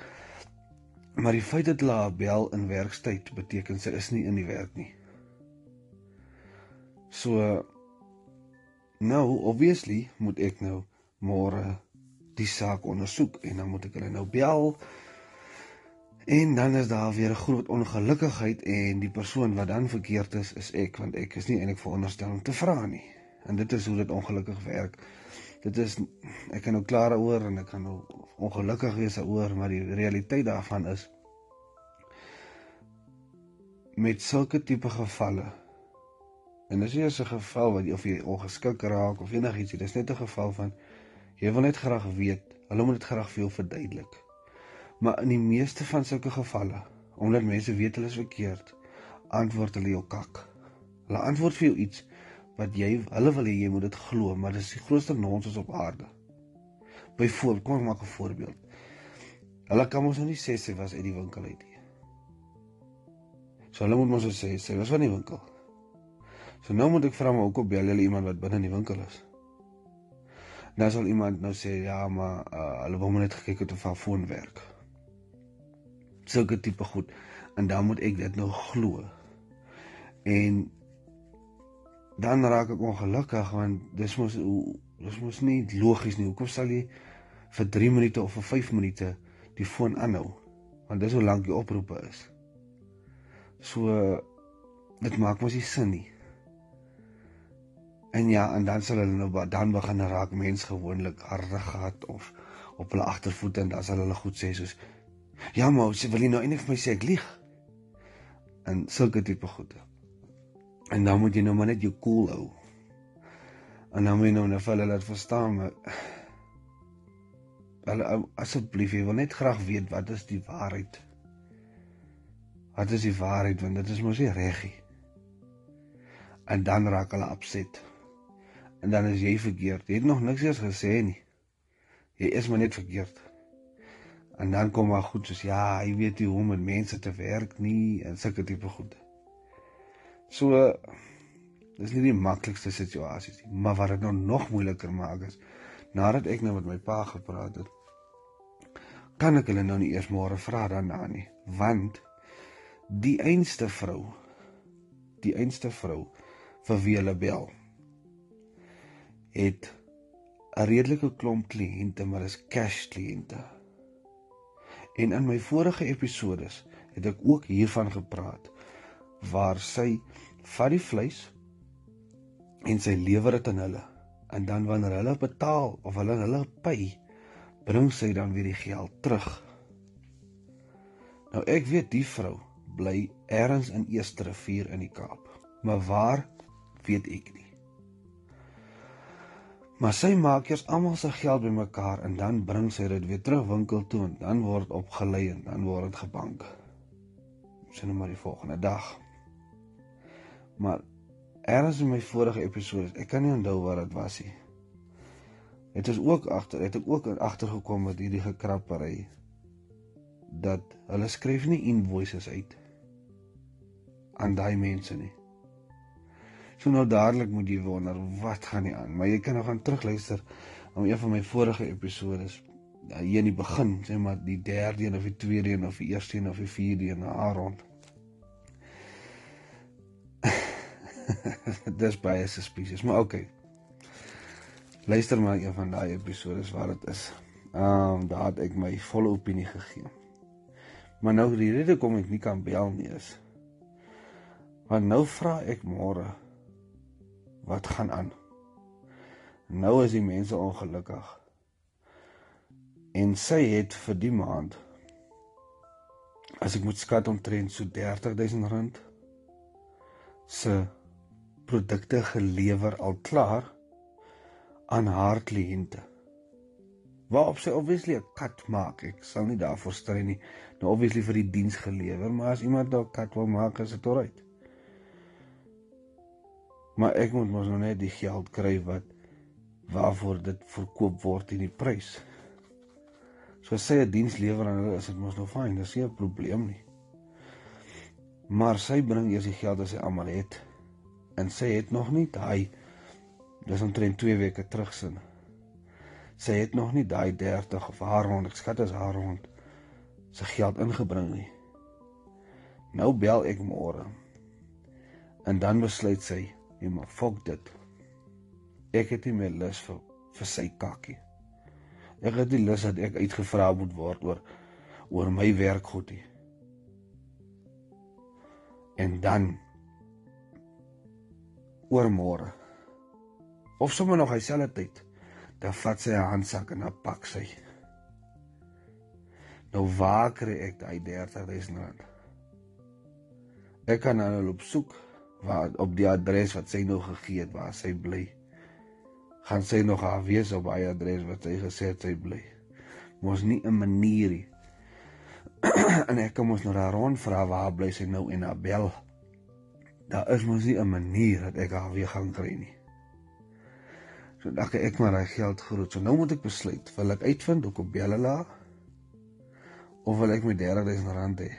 Maar 1.15 1.37
die 1.39 1.45
feit 1.47 1.71
dat 1.71 1.81
hulle 1.81 2.11
bel 2.19 2.49
in 2.57 2.67
werkstyd 2.69 3.31
beteken 3.35 3.79
sy 3.79 3.95
is 3.95 4.11
nie 4.11 4.25
in 4.27 4.35
die 4.41 4.47
werk 4.49 4.75
nie. 4.75 4.91
So 7.15 7.63
nou 8.99 9.25
obviously 9.47 10.09
moet 10.19 10.43
ek 10.43 10.61
nou 10.67 10.83
môre 11.23 11.77
die 12.35 12.51
saak 12.51 12.87
ondersoek 12.91 13.39
en 13.47 13.63
dan 13.63 13.71
moet 13.71 13.87
ek 13.87 14.01
hulle 14.01 14.11
nou 14.11 14.27
bel 14.27 14.75
En 16.25 16.55
dan 16.55 16.75
is 16.75 16.88
daar 16.88 17.12
weer 17.12 17.31
'n 17.31 17.35
groot 17.35 17.69
ongelukkigheid 17.69 18.62
en 18.62 18.99
die 18.99 19.11
persoon 19.11 19.55
wat 19.55 19.67
dan 19.69 19.88
verkeerd 19.88 20.35
is 20.35 20.53
is 20.53 20.71
ek 20.73 20.97
want 20.97 21.15
ek 21.15 21.35
is 21.35 21.47
nie 21.47 21.59
eintlik 21.59 21.79
veronderstel 21.79 22.31
om 22.31 22.43
te 22.43 22.53
vra 22.53 22.87
nie. 22.87 23.05
En 23.44 23.56
dit 23.56 23.73
is 23.73 23.87
hoe 23.87 23.97
dit 23.97 24.11
ongelukkig 24.11 24.65
werk. 24.65 24.99
Dit 25.61 25.76
is 25.76 25.99
ek 26.50 26.62
kan 26.62 26.73
nou 26.73 26.85
klaar 26.85 27.17
oor 27.19 27.41
en 27.41 27.59
ek 27.59 27.67
kan 27.67 27.82
nou 27.82 28.00
ongelukkig 28.37 28.94
wees 28.94 29.19
oor, 29.19 29.56
maar 29.56 29.69
die 29.69 29.94
realiteit 29.94 30.44
daarvan 30.44 30.87
is 30.87 31.11
met 33.94 34.23
sulke 34.23 34.62
tipe 34.62 34.91
gevalle. 34.91 35.53
En 36.69 36.82
as 36.82 36.93
jy 36.93 37.05
'n 37.05 37.27
geval 37.27 37.73
wat 37.73 37.93
of 37.93 38.05
jy 38.05 38.20
ongeskik 38.20 38.82
raak 38.82 39.20
of 39.20 39.32
enigiets, 39.32 39.70
dit 39.70 39.81
is 39.81 39.94
net 39.94 40.11
'n 40.11 40.17
geval 40.17 40.53
van 40.53 40.73
jy 41.37 41.53
wil 41.53 41.62
net 41.62 41.77
graag 41.77 42.05
weet, 42.17 42.43
hulle 42.69 42.85
moet 42.85 42.94
dit 42.94 43.05
graag 43.05 43.31
vir 43.31 43.41
jou 43.43 43.50
verduidelik. 43.50 44.24
Maar 44.99 45.23
in 45.23 45.29
die 45.29 45.38
meeste 45.38 45.85
van 45.85 46.05
sulke 46.05 46.31
gevalle, 46.31 46.82
omdat 47.14 47.43
mense 47.43 47.75
weet 47.75 47.94
hulle 47.94 48.06
is 48.06 48.19
verkeerd, 48.19 48.75
antwoord 49.29 49.75
hulle 49.75 49.88
jou 49.88 50.02
kak. 50.06 50.44
Hulle 51.08 51.19
antwoord 51.19 51.56
vir 51.58 51.69
jou 51.69 51.76
iets 51.87 52.05
wat 52.58 52.76
jy 52.79 52.91
hulle 53.11 53.32
wil 53.35 53.49
hê 53.50 53.55
jy 53.64 53.70
moet 53.75 53.88
dit 53.88 53.96
glo, 54.06 54.37
maar 54.38 54.55
dit 54.55 54.62
is 54.62 54.75
die 54.76 54.82
grootste 54.87 55.17
nonsens 55.19 55.58
op 55.58 55.73
aarde. 55.75 56.06
Byvoorbeeld, 57.19 57.64
kom 57.67 57.81
ek 57.81 57.87
maak 57.88 58.02
'n 58.02 58.12
voorbeeld. 58.14 58.56
Hulle 59.70 59.88
kan 59.88 60.02
mos 60.05 60.19
nou 60.19 60.26
nie 60.26 60.38
sê 60.38 60.56
sy 60.56 60.75
was 60.75 60.94
uit 60.94 61.02
die 61.02 61.14
winkel 61.14 61.43
uit 61.43 61.62
nie. 61.62 61.79
So 63.70 63.85
hulle 63.85 63.96
moet 63.96 64.08
mos 64.08 64.26
sê 64.43 64.58
sy 64.58 64.76
was 64.76 64.88
van 64.88 65.00
die 65.00 65.11
winkel. 65.11 65.41
So 66.62 66.75
nou 66.75 66.91
moet 66.91 67.05
ek 67.05 67.14
vra 67.14 67.32
maar 67.32 67.43
hoekom 67.43 67.69
bel 67.69 67.87
hulle 67.87 68.02
iemand 68.02 68.25
wat 68.25 68.41
binne 68.41 68.56
in 68.56 68.62
die 68.62 68.75
winkel 68.76 69.00
is? 69.06 69.25
Nou 70.76 70.91
sal 70.91 71.06
iemand 71.06 71.41
nou 71.41 71.52
sê 71.52 71.82
ja, 71.82 72.08
maar 72.08 72.46
uh, 72.52 72.82
hulle 72.85 72.99
wou 72.99 73.12
net 73.12 73.35
gekyk 73.35 73.58
het 73.58 73.73
of 73.73 73.82
haar 73.82 73.96
foon 73.96 74.26
werk 74.26 74.74
sulke 76.35 76.61
tipe 76.61 76.85
goed 76.85 77.11
en 77.57 77.69
dan 77.71 77.87
moet 77.87 78.03
ek 78.03 78.19
dit 78.19 78.37
nou 78.39 78.49
glo. 78.51 79.05
En 80.25 80.65
dan 82.17 82.47
raak 82.47 82.71
ek 82.75 82.81
ongelukkig 82.81 83.51
want 83.55 83.83
dis 83.99 84.17
mos 84.19 84.39
dis 85.05 85.19
mos 85.21 85.41
nie 85.45 85.61
logies 85.81 86.19
nie. 86.19 86.29
Hoekom 86.31 86.51
sal 86.51 86.71
jy 86.71 86.85
vir 87.55 87.71
3 87.79 87.91
minute 87.95 88.23
of 88.23 88.35
vir 88.39 88.47
5 88.51 88.73
minute 88.79 89.11
die 89.59 89.67
foon 89.67 89.99
aanhou? 89.99 90.31
Want 90.89 91.03
dis 91.03 91.15
hoe 91.17 91.23
lank 91.25 91.45
die 91.47 91.55
oproepe 91.55 92.01
is. 92.09 92.25
So 93.61 93.91
dit 95.05 95.19
maak 95.21 95.43
mos 95.43 95.55
nie 95.57 95.65
sin 95.67 95.91
nie. 95.91 96.07
En 98.15 98.29
ja, 98.31 98.47
en 98.55 98.65
dan 98.65 98.83
sal 98.83 99.01
hulle 99.03 99.19
nou 99.19 99.47
dan 99.51 99.73
begin 99.75 100.03
raak 100.09 100.35
mens 100.39 100.65
gewoonlik 100.71 101.23
harde 101.27 101.59
gehad 101.59 102.07
of 102.07 102.31
op 102.79 102.91
hulle 102.91 103.05
agtervoete 103.05 103.61
en 103.61 103.73
dan 103.75 103.85
sal 103.85 103.99
hulle 104.03 104.15
goed 104.15 104.39
sê 104.39 104.53
soos 104.55 104.77
Ja, 105.52 105.70
maar 105.70 105.94
sy 105.94 106.08
wil 106.08 106.25
nie 106.25 106.32
nou 106.32 106.41
eintlik 106.43 106.64
vir 106.64 106.73
my 106.73 106.81
sê 106.81 106.96
ek 106.96 107.05
lieg. 107.08 107.25
En 108.70 108.87
sulke 108.88 109.23
tipe 109.23 109.46
goede. 109.46 109.81
En 110.94 111.05
dan 111.05 111.20
moet 111.20 111.37
jy 111.37 111.44
nou 111.44 111.55
maar 111.56 111.69
net 111.73 111.82
jou 111.85 111.93
cool 112.00 112.29
hou. 112.32 112.44
En 113.94 114.05
dan 114.05 114.19
moet 114.19 114.31
jy 114.31 114.35
nou 114.38 114.46
net 114.49 114.62
vir 114.64 114.75
hulle 114.75 114.91
laat 114.91 115.05
verstaan 115.05 115.58
maar 115.61 115.75
hulle 117.85 118.06
asseblief 118.41 118.94
jy 118.96 119.02
wil 119.05 119.19
net 119.19 119.35
graag 119.37 119.61
weet 119.69 119.91
wat 119.93 120.11
is 120.14 120.25
die 120.29 120.41
waarheid. 120.46 121.00
Wat 122.75 122.94
is 122.96 123.05
die 123.06 123.14
waarheid 123.19 123.61
want 123.62 123.76
dit 123.82 123.93
is 123.94 124.02
mos 124.02 124.23
nie 124.23 124.32
reggie. 124.32 124.73
En 126.50 126.64
dan 126.64 126.88
raak 126.88 127.12
hulle 127.17 127.29
opset. 127.32 127.81
En 128.85 128.91
dan 128.93 129.06
is 129.12 129.20
jy 129.20 129.37
verkeerd. 129.41 129.87
Jy 129.88 130.00
het 130.00 130.08
nog 130.08 130.25
niks 130.25 130.43
eens 130.44 130.61
gesê 130.64 130.96
nie. 131.05 131.20
Jy 132.20 132.32
is 132.41 132.49
maar 132.49 132.61
net 132.64 132.76
verkeerd. 132.76 133.20
En 134.39 134.51
dan 134.51 134.71
kom 134.71 134.89
maar 134.89 135.03
goed 135.03 135.27
soos 135.27 135.43
ja, 135.47 135.79
hy 135.79 135.95
weet 135.97 136.19
nie 136.19 136.29
hoe 136.29 136.41
om 136.41 136.53
met 136.55 136.63
mense 136.63 136.99
te 136.99 137.13
werk 137.15 137.59
nie 137.59 138.03
en 138.03 138.17
sulke 138.19 138.45
tipe 138.45 138.69
goed. 138.69 138.97
So 140.29 140.73
dis 141.79 141.93
nie 141.95 142.09
die 142.09 142.17
maklikste 142.17 142.73
situasies 142.75 143.41
nie, 143.43 143.53
maar 143.63 143.79
wat 143.79 143.95
dit 143.95 144.03
nou 144.03 144.13
nog 144.15 144.49
moeiliker 144.51 144.93
maak 144.95 145.27
is 145.29 145.39
nadat 145.95 146.27
ek 146.31 146.43
nou 146.43 146.57
met 146.57 146.67
my 146.67 146.77
pa 146.83 147.03
gepraat 147.07 147.61
het, 147.61 147.71
kan 149.23 149.39
ek 149.39 149.51
hulle 149.51 149.63
nou 149.67 149.79
nie 149.79 149.93
eers 149.94 150.11
môre 150.11 150.39
vra 150.43 150.67
daarna 150.70 151.05
nie, 151.11 151.27
want 151.58 152.01
die 152.89 153.17
einste 153.23 153.69
vrou, 153.70 154.01
die 155.23 155.35
einste 155.39 155.70
vrou 155.70 156.01
vir 156.67 156.82
wie 156.82 156.97
hulle 156.99 157.15
bel, 157.15 157.47
het 159.39 159.70
'n 160.56 160.67
redelike 160.70 161.15
klomp 161.19 161.49
kliënte, 161.49 162.05
maar 162.06 162.23
dis 162.27 162.39
cash 162.49 162.89
kliënte. 162.89 163.54
En 164.94 165.13
in 165.13 165.27
my 165.27 165.39
vorige 165.43 165.86
episode 165.91 166.48
het 166.94 167.06
ek 167.10 167.22
ook 167.22 167.48
hiervan 167.51 167.91
gepraat 167.91 168.51
waar 169.31 169.58
sy 169.58 169.96
vat 170.56 170.70
die 170.74 170.82
vleis 170.82 171.24
en 172.69 172.79
sy 172.81 172.94
lewer 173.01 173.39
dit 173.39 173.51
aan 173.51 173.63
hulle 173.65 173.82
en 174.36 174.46
dan 174.46 174.69
wanneer 174.69 174.98
hulle 175.01 175.17
betaal 175.19 175.79
of 175.82 175.98
hulle 175.98 176.17
hulle 176.20 176.44
pay 176.67 176.93
bring 177.67 177.91
sy 177.93 178.13
dan 178.15 178.34
weer 178.36 178.51
die 178.51 178.58
geld 178.60 178.93
terug. 179.03 179.29
Nou 181.34 181.43
ek 181.51 181.67
weet 181.70 181.91
die 181.91 182.05
vrou 182.06 182.36
bly 182.79 183.08
ergens 183.27 183.70
in 183.74 183.86
Eersterivier 183.91 184.70
in 184.74 184.84
die 184.84 184.93
Kaap. 184.93 185.31
Maar 185.65 185.81
waar 185.89 186.27
weet 186.86 187.08
ek 187.08 187.32
nie. 187.34 187.44
Maar 189.83 189.95
sy 189.97 190.13
maak 190.15 190.49
eers 190.49 190.67
almal 190.71 190.95
se 190.97 191.11
geld 191.11 191.43
bymekaar 191.43 192.05
en 192.07 192.15
dan 192.17 192.45
bring 192.47 192.69
sy 192.73 192.87
dit 192.93 193.07
weer 193.11 193.23
terug 193.27 193.49
winkel 193.49 193.87
toe 193.91 194.05
en 194.07 194.13
dan 194.21 194.43
word 194.47 194.71
opgelei 194.71 195.25
en 195.33 195.43
dan 195.49 195.65
word 195.67 195.91
dit 195.91 196.03
gebank. 196.05 196.45
Sien 197.75 197.91
nou 197.91 197.99
maar 197.99 198.13
die 198.13 198.21
volgende 198.21 198.59
dag. 198.59 198.93
Maar 200.63 200.85
eers 201.43 201.81
in 201.83 201.91
my 201.91 201.99
vorige 202.01 202.45
episode, 202.47 202.93
ek 202.95 203.11
kan 203.11 203.27
nie 203.27 203.35
onthou 203.35 203.57
wat 203.65 203.83
dit 203.83 203.97
was 203.99 204.21
nie. 204.23 204.31
Het 205.75 205.91
is 205.91 205.99
ook 205.99 206.31
agter, 206.31 206.63
het 206.63 206.79
ek 206.79 206.87
ook 206.87 207.11
agtergekom 207.19 207.89
met 207.91 207.99
hierdie 207.99 208.23
gekrappery 208.23 209.09
dat 210.45 210.63
hulle 210.87 211.11
skryf 211.11 211.49
nie 211.51 211.65
invoices 211.75 212.29
uit 212.31 212.55
aan 214.23 214.39
daai 214.39 214.55
mense 214.57 214.95
nie. 214.95 215.11
So 216.65 216.73
nou 216.73 216.87
dadelik 216.89 217.29
moet 217.29 217.51
jy 217.53 217.59
wonder 217.61 217.99
wat 218.23 218.47
gaan 218.49 218.65
nie 218.65 218.71
aan. 218.73 218.94
Maar 218.97 219.11
jy 219.11 219.19
kan 219.21 219.35
nou 219.37 219.43
gaan 219.44 219.59
terugluister 219.61 220.23
na 220.73 220.87
een 220.89 220.97
van 221.03 221.11
my 221.13 221.19
vorige 221.21 221.67
episode 221.69 222.25
is 222.25 222.39
ja, 222.89 223.03
hier 223.03 223.21
in 223.21 223.29
die 223.29 223.37
begin, 223.37 223.75
sê 223.85 223.99
maar 224.01 224.17
die 224.25 224.39
derde 224.41 224.87
een 224.87 224.97
of 224.97 225.05
die 225.05 225.13
tweede 225.21 225.53
een 225.53 225.67
of 225.69 225.77
die 225.83 225.91
eerste 225.93 226.17
een 226.17 226.31
of 226.31 226.41
die 226.41 226.49
vierde 226.49 226.89
een 226.89 227.05
na 227.05 227.27
rond. 227.37 227.61
Dis 231.85 232.01
baie 232.01 232.25
suspicious, 232.33 232.81
maar 232.83 233.05
okay. 233.05 233.29
luister 234.89 235.21
maar 235.21 235.37
een 235.37 235.55
van 235.55 235.71
daai 235.71 235.93
episode 235.93 236.49
waar 236.56 236.73
dit 236.73 236.89
is. 236.89 237.13
Ehm 237.53 238.01
um, 238.01 238.09
daar 238.09 238.25
het 238.33 238.41
ek 238.49 238.56
my 238.56 238.73
volle 238.89 239.13
opinie 239.13 239.44
gegee. 239.53 239.85
Maar 241.05 241.21
nou 241.21 241.29
die 241.37 241.53
rede 241.53 241.77
kom 241.77 242.01
ek 242.01 242.09
nie 242.09 242.25
kan 242.25 242.41
bel 242.43 242.73
nie 242.73 242.89
is 242.89 243.19
want 244.69 244.87
nou 244.89 245.03
vra 245.05 245.43
ek 245.44 245.61
môre 245.69 246.06
wat 247.44 247.67
gaan 247.67 247.93
aan. 247.93 248.13
Nou 249.46 249.84
is 249.84 249.93
die 249.93 250.03
mense 250.03 250.36
ongelukkig. 250.36 251.20
En 252.94 253.17
sy 253.19 253.41
het 253.56 253.74
vir 253.86 253.98
die 253.98 254.13
maand 254.15 254.56
as 256.44 256.56
ek 256.58 256.65
moet 256.67 256.79
skat 256.79 257.08
omtrent 257.08 257.53
so 257.53 257.65
30000 257.70 258.48
rand 258.51 258.81
se 260.27 260.65
produkte 261.48 262.03
gelewer 262.03 262.77
al 262.77 262.96
klaar 263.03 263.51
aan 264.67 264.86
haar 264.86 265.20
kliënte. 265.22 265.82
Waarop 267.13 267.39
sy 267.39 267.53
obviously 267.53 267.96
'n 267.96 268.06
kat 268.17 268.48
maak. 268.48 268.82
Ek 268.82 269.05
sal 269.05 269.27
nie 269.27 269.36
daarvoor 269.36 269.72
stry 269.72 270.01
nie. 270.03 270.19
Nou 270.60 270.72
obviously 270.72 271.03
vir 271.03 271.15
die 271.15 271.31
diens 271.31 271.56
gelewer, 271.56 272.10
maar 272.13 272.32
as 272.32 272.43
iemand 272.43 272.70
dalk 272.70 272.93
kat 272.93 273.15
wil 273.15 273.27
maak, 273.27 273.58
is 273.60 273.70
dit 273.70 273.86
alright. 273.86 274.24
Maar 276.77 276.97
ek 276.99 277.13
moet 277.15 277.31
mos 277.31 277.47
nou 277.47 277.59
net 277.59 277.79
die 277.79 277.93
geld 277.93 278.31
kry 278.35 278.57
wat 278.67 278.87
waarvoor 279.73 280.21
dit 280.23 280.43
verkoop 280.51 281.01
word 281.03 281.33
in 281.33 281.45
die 281.47 281.53
prys. 281.63 281.95
So 283.45 283.55
as 283.55 283.67
sy 283.67 283.81
'n 283.83 283.91
diens 283.91 284.19
lewer 284.19 284.47
hulle, 284.47 284.77
is 284.77 284.87
dit 284.87 284.97
mos 284.97 285.17
nou 285.17 285.27
fyn, 285.27 285.57
dis 285.57 285.77
nie 285.77 285.85
'n 285.85 285.95
probleem 285.95 286.47
nie. 286.47 286.63
Maar 288.29 288.59
sy 288.59 288.83
bring 288.83 289.13
eers 289.13 289.25
die 289.25 289.39
geld 289.41 289.61
as 289.61 289.71
sy 289.71 289.77
almal 289.77 290.07
het 290.07 290.41
en 291.17 291.31
sy 291.31 291.47
het 291.47 291.71
nog 291.71 291.91
nie 291.91 292.07
daai 292.11 292.51
dis 293.47 293.63
omtrent 293.63 293.99
2 293.99 294.17
weke 294.17 294.49
terug 294.49 294.73
sin. 294.75 294.99
Sy 296.17 296.33
het 296.33 296.55
nog 296.55 296.73
nie 296.73 296.85
daai 296.85 297.13
30 297.13 297.69
of 297.69 297.79
haar 297.79 298.05
rond, 298.05 298.27
ek 298.27 298.37
skat 298.37 298.61
as 298.61 298.73
haar 298.73 298.95
rond 298.95 299.29
sy 300.15 300.25
geld 300.25 300.59
ingebring 300.59 301.11
nie. 301.11 301.29
Nou 302.73 302.93
bel 302.93 303.25
ek 303.25 303.39
môre. 303.43 303.87
En 305.27 305.39
dan 305.39 305.61
besluit 305.61 306.03
sy, 306.03 306.33
"Nee, 306.65 306.73
maar 306.73 306.89
fok 306.89 307.19
dit. 307.27 307.51
Ek 308.73 308.89
het 308.94 309.05
nie 309.05 309.13
meer 309.13 309.35
lus 309.37 309.61
vir 309.67 309.81
vir 310.15 310.27
sy 310.31 310.44
kakkie. 310.59 310.97
Ek 312.01 312.15
het 312.15 312.31
nie 312.33 312.44
lus 312.47 312.63
dat 312.65 312.79
ek 312.79 312.97
uitgevra 312.97 313.53
moet 313.53 313.75
word 313.77 314.05
oor 314.05 314.21
oor 314.91 315.11
my 315.11 315.29
werk 315.37 315.67
goed 315.67 315.91
nie." 315.91 316.03
En 318.77 319.01
dan 319.01 319.39
oor 321.69 321.91
môre. 321.91 322.33
Of 323.59 323.73
sommer 323.73 323.97
nog 323.97 324.13
dieselfde 324.13 324.53
tyd. 324.53 324.85
Dan 325.39 325.53
vat 325.53 325.81
sy 325.81 325.91
'n 325.91 326.11
handsak 326.11 326.51
en 326.51 326.61
dan 326.61 326.81
pak 326.83 327.05
sy. 327.06 327.27
Nou 329.53 329.69
waar 329.77 330.13
kry 330.13 330.39
ek 330.49 330.59
daai 330.59 330.81
30000 330.81 331.59
rand? 331.59 331.83
Ek 333.67 333.81
kan 333.81 333.97
nou 333.97 334.23
loop 334.23 334.41
soek 334.41 334.75
waar 335.25 335.51
op 335.63 335.75
die 335.77 335.89
adres 335.89 336.35
wat 336.37 336.49
sy 336.53 336.63
nou 336.69 336.81
gegee 336.85 337.25
het 337.25 337.33
waar 337.33 337.55
sy 337.55 337.73
bly. 337.75 338.05
Gaan 339.25 339.43
sy 339.43 339.63
nog 339.65 339.81
haar 339.81 340.05
wees 340.05 340.33
op 340.37 340.45
daai 340.45 340.69
adres 340.69 341.05
wat 341.09 341.25
sy 341.25 341.39
gesê 341.41 341.73
het 341.73 341.85
sy 341.85 341.95
bly. 341.97 342.21
Mos 343.01 343.23
nie 343.23 343.41
'n 343.45 343.59
manier 343.59 344.11
nie. 344.11 344.27
en 345.91 345.99
ek 345.99 346.15
kom 346.17 346.31
ons 346.31 346.45
nou 346.45 346.55
daar 346.55 346.73
rond 346.73 347.01
vra 347.01 347.27
waar 347.29 347.53
bly 347.53 347.71
sy 347.71 347.85
nou 347.85 348.11
en 348.13 348.23
haar 348.23 348.39
bel 348.41 348.71
daar 349.89 350.09
is 350.15 350.25
mos 350.25 350.45
nie 350.45 350.59
'n 350.59 350.69
manier 350.69 351.21
dat 351.21 351.37
ek 351.37 351.51
haar 351.51 351.73
weer 351.73 351.89
gaan 351.89 352.13
kry 352.13 352.35
nie. 352.35 352.55
So 354.23 354.31
dink 354.31 354.55
ek 354.55 354.79
maar 354.79 354.95
hy 354.99 355.05
geld 355.05 355.41
groot. 355.41 355.73
So 355.73 355.81
nou 355.81 355.97
moet 355.97 356.13
ek 356.13 356.23
besluit, 356.23 356.73
wil 356.77 356.91
ek 356.91 357.03
uitvind 357.03 357.45
hoe 357.45 357.53
kom 357.53 357.71
bel 357.71 357.91
hulle 357.91 358.27
of 359.85 359.99
wil 359.99 360.13
ek 360.13 360.25
my 360.25 360.35
30000 360.35 360.93
rand 360.93 361.21
hê? 361.21 361.31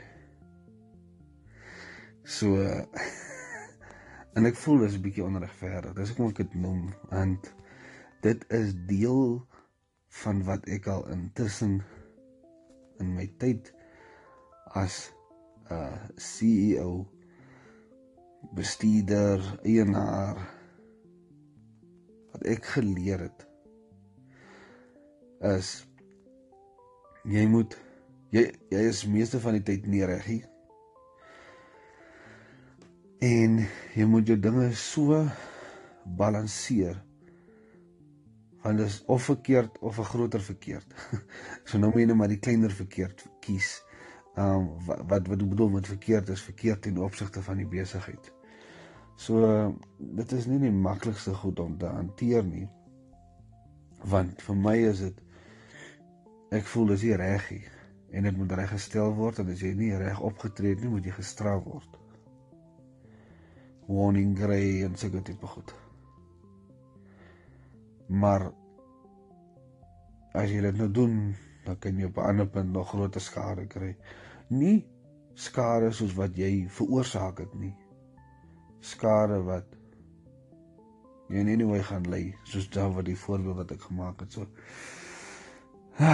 So 2.24 2.56
en 4.36 4.46
ek 4.46 4.58
voel 4.60 4.84
dis 4.84 4.98
'n 4.98 5.02
bietjie 5.02 5.24
onregverdig. 5.24 5.94
Dis 5.96 6.10
hoekom 6.12 6.30
ek 6.34 6.42
dit 6.44 6.56
noem 6.60 6.94
want 7.10 7.54
dit 8.22 8.46
is 8.52 8.74
deel 8.88 9.48
van 10.22 10.44
wat 10.44 10.68
ek 10.68 10.88
al 10.88 11.08
intussen 11.14 11.84
in 13.00 13.16
my 13.16 13.28
tyd 13.40 13.74
as 14.74 15.12
'n 15.70 15.74
uh, 15.74 15.98
CEO 16.16 17.08
bestuurder, 18.54 19.42
eienaar 19.64 20.38
wat 22.32 22.44
ek 22.44 22.66
geleer 22.76 23.20
het 23.20 23.48
is 25.46 25.88
jy 27.24 27.46
moet 27.48 27.76
jy 28.34 28.46
jy 28.70 28.84
is 28.90 29.06
meeste 29.10 29.40
van 29.40 29.58
die 29.58 29.64
tyd 29.64 29.88
nie 29.88 30.06
reg 30.06 30.28
nie. 30.28 30.44
En 33.26 33.58
jy 33.96 34.06
moet 34.06 34.28
jou 34.30 34.38
dinge 34.38 34.70
so 34.78 35.24
balanseer 36.20 37.02
want 38.66 38.80
dit 38.82 38.88
is 38.90 38.98
of 39.14 39.24
verkeerd 39.30 39.78
of 39.80 39.98
'n 40.00 40.10
groter 40.10 40.42
verkeerd. 40.42 40.94
so 41.68 41.78
nou 41.78 41.92
moet 41.92 42.02
jy 42.02 42.06
net 42.06 42.18
maar 42.18 42.32
die 42.34 42.40
kleiner 42.42 42.72
verkeerd 42.72 43.26
kies. 43.40 43.84
Ehm 44.36 44.56
um, 44.56 44.86
wat 44.86 45.04
wat 45.10 45.28
wat 45.28 45.50
bedoel 45.50 45.70
met 45.70 45.88
verkeerd 45.88 46.30
is 46.30 46.42
verkeerd 46.42 46.86
in 46.86 46.98
opsigte 46.98 47.42
van 47.42 47.58
die 47.62 47.68
besigheid. 47.68 48.32
So 49.16 49.76
dit 49.98 50.32
is 50.32 50.46
nie 50.46 50.60
die 50.60 50.72
maklikste 50.72 51.34
goed 51.34 51.60
om 51.60 51.78
te 51.78 51.86
hanteer 51.86 52.44
nie. 52.44 52.68
Want 54.04 54.42
vir 54.42 54.56
my 54.56 54.78
is 54.90 55.00
dit 55.06 55.22
ek 56.52 56.66
voel 56.74 56.94
dis 56.94 57.06
nie 57.06 57.16
reg 57.16 57.52
nie 57.52 57.64
en 58.12 58.24
dit 58.24 58.38
moet 58.38 58.52
reggestel 58.52 59.14
word 59.14 59.40
en 59.40 59.50
as 59.54 59.62
jy 59.62 59.74
nie 59.74 59.94
reg 59.98 60.20
opgetree 60.22 60.74
het 60.76 60.82
nie, 60.82 60.90
moet 60.90 61.06
jy 61.06 61.12
gestraf 61.12 61.64
word. 61.64 62.05
Warning 63.88 64.38
grey 64.38 64.84
en 64.86 64.96
sulke 64.96 65.22
tipe 65.22 65.48
goed. 65.48 65.74
Maar 68.08 68.52
as 70.34 70.50
jy 70.52 70.62
dit 70.62 70.78
nou 70.78 70.92
doen, 70.92 71.36
dan 71.66 71.80
kan 71.80 71.98
jy 71.98 72.06
op 72.06 72.18
'n 72.18 72.30
ander 72.30 72.48
punt 72.48 72.72
nog 72.72 72.90
groter 72.90 73.22
skade 73.22 73.68
kry. 73.68 73.96
Nie 74.50 74.86
skade 75.36 75.92
soos 75.92 76.14
wat 76.16 76.38
jy 76.40 76.68
veroorsaak 76.72 77.42
het 77.44 77.54
nie 77.60 77.74
skade 78.86 79.42
wat 79.44 79.74
jy 81.34 81.44
nie 81.44 81.58
nou 81.60 81.80
gaan 81.84 82.06
lê 82.12 82.22
soos 82.48 82.70
daai 82.72 82.94
wat 82.96 83.08
die 83.10 83.18
voorbeeld 83.20 83.60
wat 83.60 83.74
ek 83.76 83.88
gemaak 83.90 84.22
het 84.24 84.38
so 84.38 84.46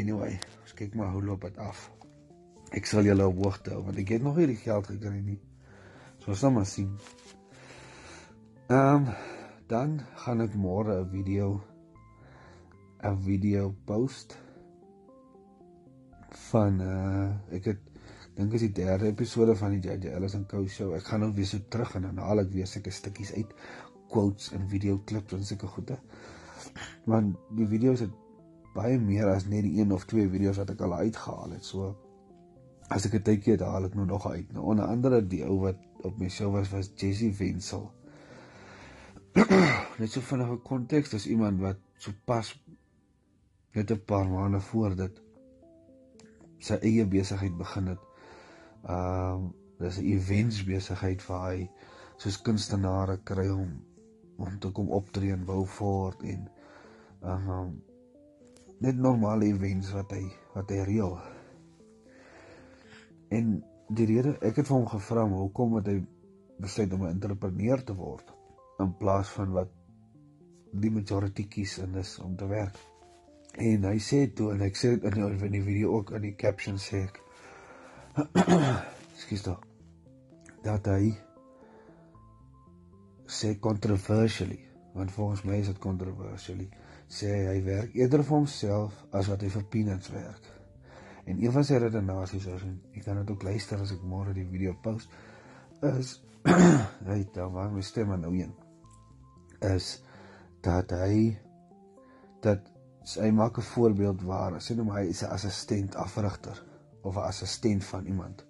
anyway 0.00 0.32
ons 0.62 0.74
kyk 0.78 0.96
maar 0.98 1.12
hoe 1.14 1.22
loop 1.28 1.46
dit 1.46 1.60
af 1.62 1.84
ek 2.74 2.88
sal 2.90 3.06
julle 3.06 3.28
op 3.30 3.42
hoogte 3.44 3.76
hou 3.76 3.84
want 3.86 4.00
ek 4.02 4.16
het 4.16 4.26
nog 4.26 4.40
nie 4.40 4.48
die 4.54 4.62
geld 4.62 4.90
gekry 4.90 5.20
nie 5.20 5.38
so 6.26 6.34
ons 6.34 6.40
sal 6.42 6.50
maar 6.50 6.66
sien 6.66 6.90
ehm 8.66 9.06
um, 9.06 9.08
dan 9.70 10.00
gaan 10.22 10.40
ek 10.42 10.54
môre 10.58 10.98
'n 10.98 11.10
video 11.10 11.60
'n 13.02 13.18
video 13.22 13.70
post 13.86 14.34
van 16.50 16.80
uh 16.80 17.30
ek 17.54 17.64
het 17.70 17.82
dink 18.36 18.52
is 18.52 18.66
die 18.66 18.72
derde 18.72 19.06
episode 19.06 19.54
van 19.56 19.70
die 19.76 19.80
JJ 19.80 20.10
Ellis 20.16 20.34
en 20.34 20.46
Co 20.46 20.66
show. 20.66 20.94
Ek 20.94 21.06
gaan 21.08 21.20
nou 21.20 21.32
weer 21.34 21.46
so 21.46 21.58
terug 21.68 21.94
en 21.94 22.02
dan 22.02 22.18
haal 22.18 22.42
ek 22.42 22.50
weer 22.52 22.66
sulke 22.66 22.90
stukkies 22.90 23.32
uit 23.32 23.54
quotes 24.12 24.50
en 24.52 24.66
video 24.68 24.98
klips 25.08 25.32
en 25.32 25.44
sulke 25.44 25.66
goede. 25.66 25.96
Want 27.04 27.38
die 27.56 27.68
video's 27.70 28.00
het 28.00 28.12
baie 28.74 28.98
meer 28.98 29.30
as 29.30 29.46
net 29.46 29.64
die 29.64 29.80
een 29.80 29.92
of 29.92 30.04
twee 30.10 30.28
video's 30.28 30.58
wat 30.60 30.74
ek 30.74 30.82
al 30.84 30.98
uitgehaal 30.98 31.56
het. 31.56 31.64
So 31.64 31.94
as 32.90 33.06
ek 33.06 33.14
'n 33.14 33.22
tydjie 33.22 33.56
het, 33.56 33.64
haal 33.64 33.84
ek 33.88 33.94
nou 33.94 34.06
nog 34.06 34.26
uit. 34.26 34.52
Nou 34.52 34.64
onder 34.64 34.84
andere 34.84 35.22
die 35.26 35.44
ou 35.44 35.60
wat 35.60 35.80
op 36.06 36.18
my 36.18 36.30
show 36.30 36.52
was 36.54 36.70
was 36.72 36.90
Jessie 36.94 37.32
Wenzel. 37.38 37.90
net 40.00 40.10
so 40.10 40.20
vinnig 40.20 40.48
'n 40.48 40.62
konteks, 40.62 41.10
dis 41.10 41.26
iemand 41.26 41.60
wat 41.60 41.78
so 41.98 42.12
pas 42.24 42.52
net 43.72 43.90
'n 43.90 44.04
paar 44.04 44.28
maande 44.28 44.60
voor 44.60 44.96
dit 44.96 45.22
sy 46.58 46.78
eie 46.80 47.04
besigheid 47.06 47.56
begin 47.56 47.86
het 47.94 48.06
Ehm 48.86 49.34
um, 49.34 49.54
dis 49.78 49.98
'n 49.98 50.06
events 50.14 50.64
besigheid 50.64 51.22
vir 51.22 51.40
hy 51.44 51.70
soos 52.22 52.36
kunstenaars 52.48 53.22
kry 53.24 53.48
om 53.50 53.72
om 54.36 54.58
te 54.62 54.70
kom 54.70 54.92
optree 54.98 55.32
in 55.34 55.44
Beaufort 55.48 56.22
en 56.22 56.44
ehm 57.22 57.48
um, 57.54 57.72
net 58.78 58.96
normale 58.96 59.48
events 59.50 59.90
wat 59.96 60.14
hy 60.14 60.22
wat 60.54 60.70
hy 60.70 60.78
reël. 60.90 61.18
En 63.38 63.64
die 63.88 64.06
rede 64.06 64.34
ek 64.42 64.60
het 64.60 64.68
vir 64.68 64.76
hom 64.76 64.86
gevra 64.90 65.24
hoekom 65.30 65.76
het 65.78 65.90
hy 65.92 66.00
besluit 66.58 66.92
om 66.92 67.04
'n 67.04 67.14
entrepreneur 67.14 67.84
te 67.84 67.94
word 67.94 68.32
in 68.80 68.96
plaas 68.98 69.28
van 69.28 69.52
wat 69.52 69.70
die 70.72 70.90
majority 70.90 71.46
kies 71.48 71.78
en 71.78 71.92
dis 71.92 72.18
om 72.18 72.36
te 72.36 72.46
werk. 72.46 72.76
En 73.56 73.84
hy 73.84 73.98
sê 73.98 74.26
toe 74.34 74.52
en 74.52 74.60
ek 74.66 74.76
sê 74.76 74.96
dit 75.00 75.16
in 75.16 75.52
die 75.52 75.62
video 75.62 75.96
ook 75.96 76.10
in 76.10 76.22
die 76.22 76.34
caption 76.36 76.78
sê 76.78 77.04
ek 77.04 77.22
Skus 79.20 79.42
tog. 79.42 79.62
Dat 80.64 80.86
hy 80.86 81.14
sê 83.26 83.58
controversially 83.60 84.60
want 84.96 85.12
volgens 85.12 85.42
my 85.44 85.60
is 85.60 85.66
dit 85.66 85.78
kontroversieel. 85.78 86.66
Sê 87.08 87.32
hy 87.48 87.62
werk 87.64 87.94
eerder 87.94 88.24
vir 88.24 88.36
homself 88.36 89.04
as 89.12 89.28
wat 89.28 89.42
hy 89.44 89.48
vir 89.48 89.64
peanuts 89.72 90.08
werk. 90.10 90.55
En 91.26 91.42
een 91.42 91.52
van 91.52 91.64
sy 91.66 91.80
redenasies 91.82 92.46
is 92.46 92.62
en 92.62 92.76
jy 92.94 93.02
kan 93.02 93.18
dit 93.20 93.30
ook 93.30 93.42
luister 93.42 93.80
as 93.82 93.92
ek 93.96 94.04
môre 94.06 94.34
die 94.36 94.46
video 94.46 94.76
post 94.82 95.10
is 95.82 96.20
hy 97.10 97.18
dan 97.34 97.52
waar 97.52 97.72
my 97.72 97.82
stem 97.82 98.14
nou 98.20 98.32
een 98.36 98.54
is 99.66 99.96
dat 100.62 100.94
hy 100.94 101.34
dat 102.46 102.70
hy 103.18 103.30
maak 103.34 103.58
'n 103.58 103.70
voorbeeld 103.74 104.22
waar 104.22 104.60
sê 104.62 104.74
nou 104.74 104.86
maar 104.86 105.02
hy 105.02 105.10
is 105.10 105.22
'n 105.22 105.34
assistent 105.34 105.96
afrigter 105.96 106.62
of 107.06 107.16
'n 107.16 107.28
assistent 107.32 107.84
van 107.84 108.06
iemand. 108.06 108.44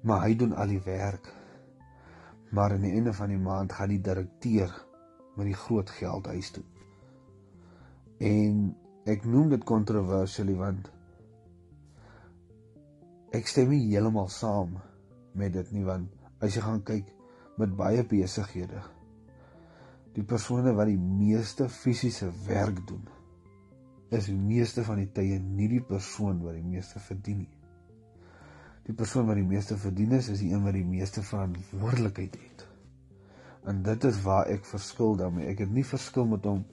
Maar 0.00 0.22
hy 0.22 0.36
doen 0.36 0.54
al 0.54 0.66
die 0.66 0.82
werk. 0.84 1.34
Maar 2.50 2.72
aan 2.72 2.80
die 2.80 2.92
einde 2.92 3.12
van 3.12 3.28
die 3.28 3.38
maand 3.38 3.72
gaan 3.72 3.88
die 3.88 4.00
direkteur 4.00 4.86
met 5.36 5.46
die 5.46 5.54
groot 5.54 5.90
geld 5.90 6.26
huis 6.26 6.50
toe. 6.50 6.64
En 8.18 8.76
ek 9.04 9.24
noem 9.24 9.48
dit 9.48 9.64
kontroversieel 9.64 10.56
want 10.56 10.90
ek 13.36 13.48
stem 13.48 13.70
nie 13.74 13.84
heeltemal 13.90 14.28
saam 14.32 14.78
met 15.38 15.54
dit 15.54 15.72
nie 15.76 15.84
want 15.86 16.10
as 16.40 16.56
jy 16.56 16.64
gaan 16.64 16.82
kyk 16.82 17.14
met 17.60 17.76
baie 17.76 18.02
besighede 18.02 18.82
die 20.16 20.26
persone 20.26 20.74
wat 20.74 20.90
die 20.90 20.98
meeste 20.98 21.68
fisiese 21.70 22.30
werk 22.46 22.82
doen 22.88 23.06
is 24.10 24.26
die 24.26 24.36
meeste 24.36 24.82
van 24.84 24.98
die 24.98 25.08
tye 25.14 25.38
nie 25.38 25.68
die 25.70 25.82
persoon 25.86 26.40
wat 26.42 26.56
die 26.58 26.66
meeste 26.66 26.98
verdien 27.02 27.44
nie. 27.44 27.56
Die 28.88 28.94
persoon 28.96 29.28
wat 29.28 29.38
die 29.38 29.46
meeste 29.46 29.76
verdien 29.78 30.16
is, 30.16 30.30
is 30.32 30.42
die 30.42 30.50
een 30.50 30.64
wat 30.64 30.74
die 30.74 30.86
meeste 30.86 31.22
verantwoordelikheid 31.22 32.38
het. 32.40 32.64
En 33.70 33.84
dit 33.86 34.06
is 34.08 34.18
waar 34.24 34.50
ek 34.50 34.64
verskil 34.66 35.14
daarmee. 35.20 35.46
Ek 35.52 35.62
het 35.62 35.70
nie 35.70 35.84
verskil 35.86 36.26
met 36.26 36.48
hom 36.48 36.64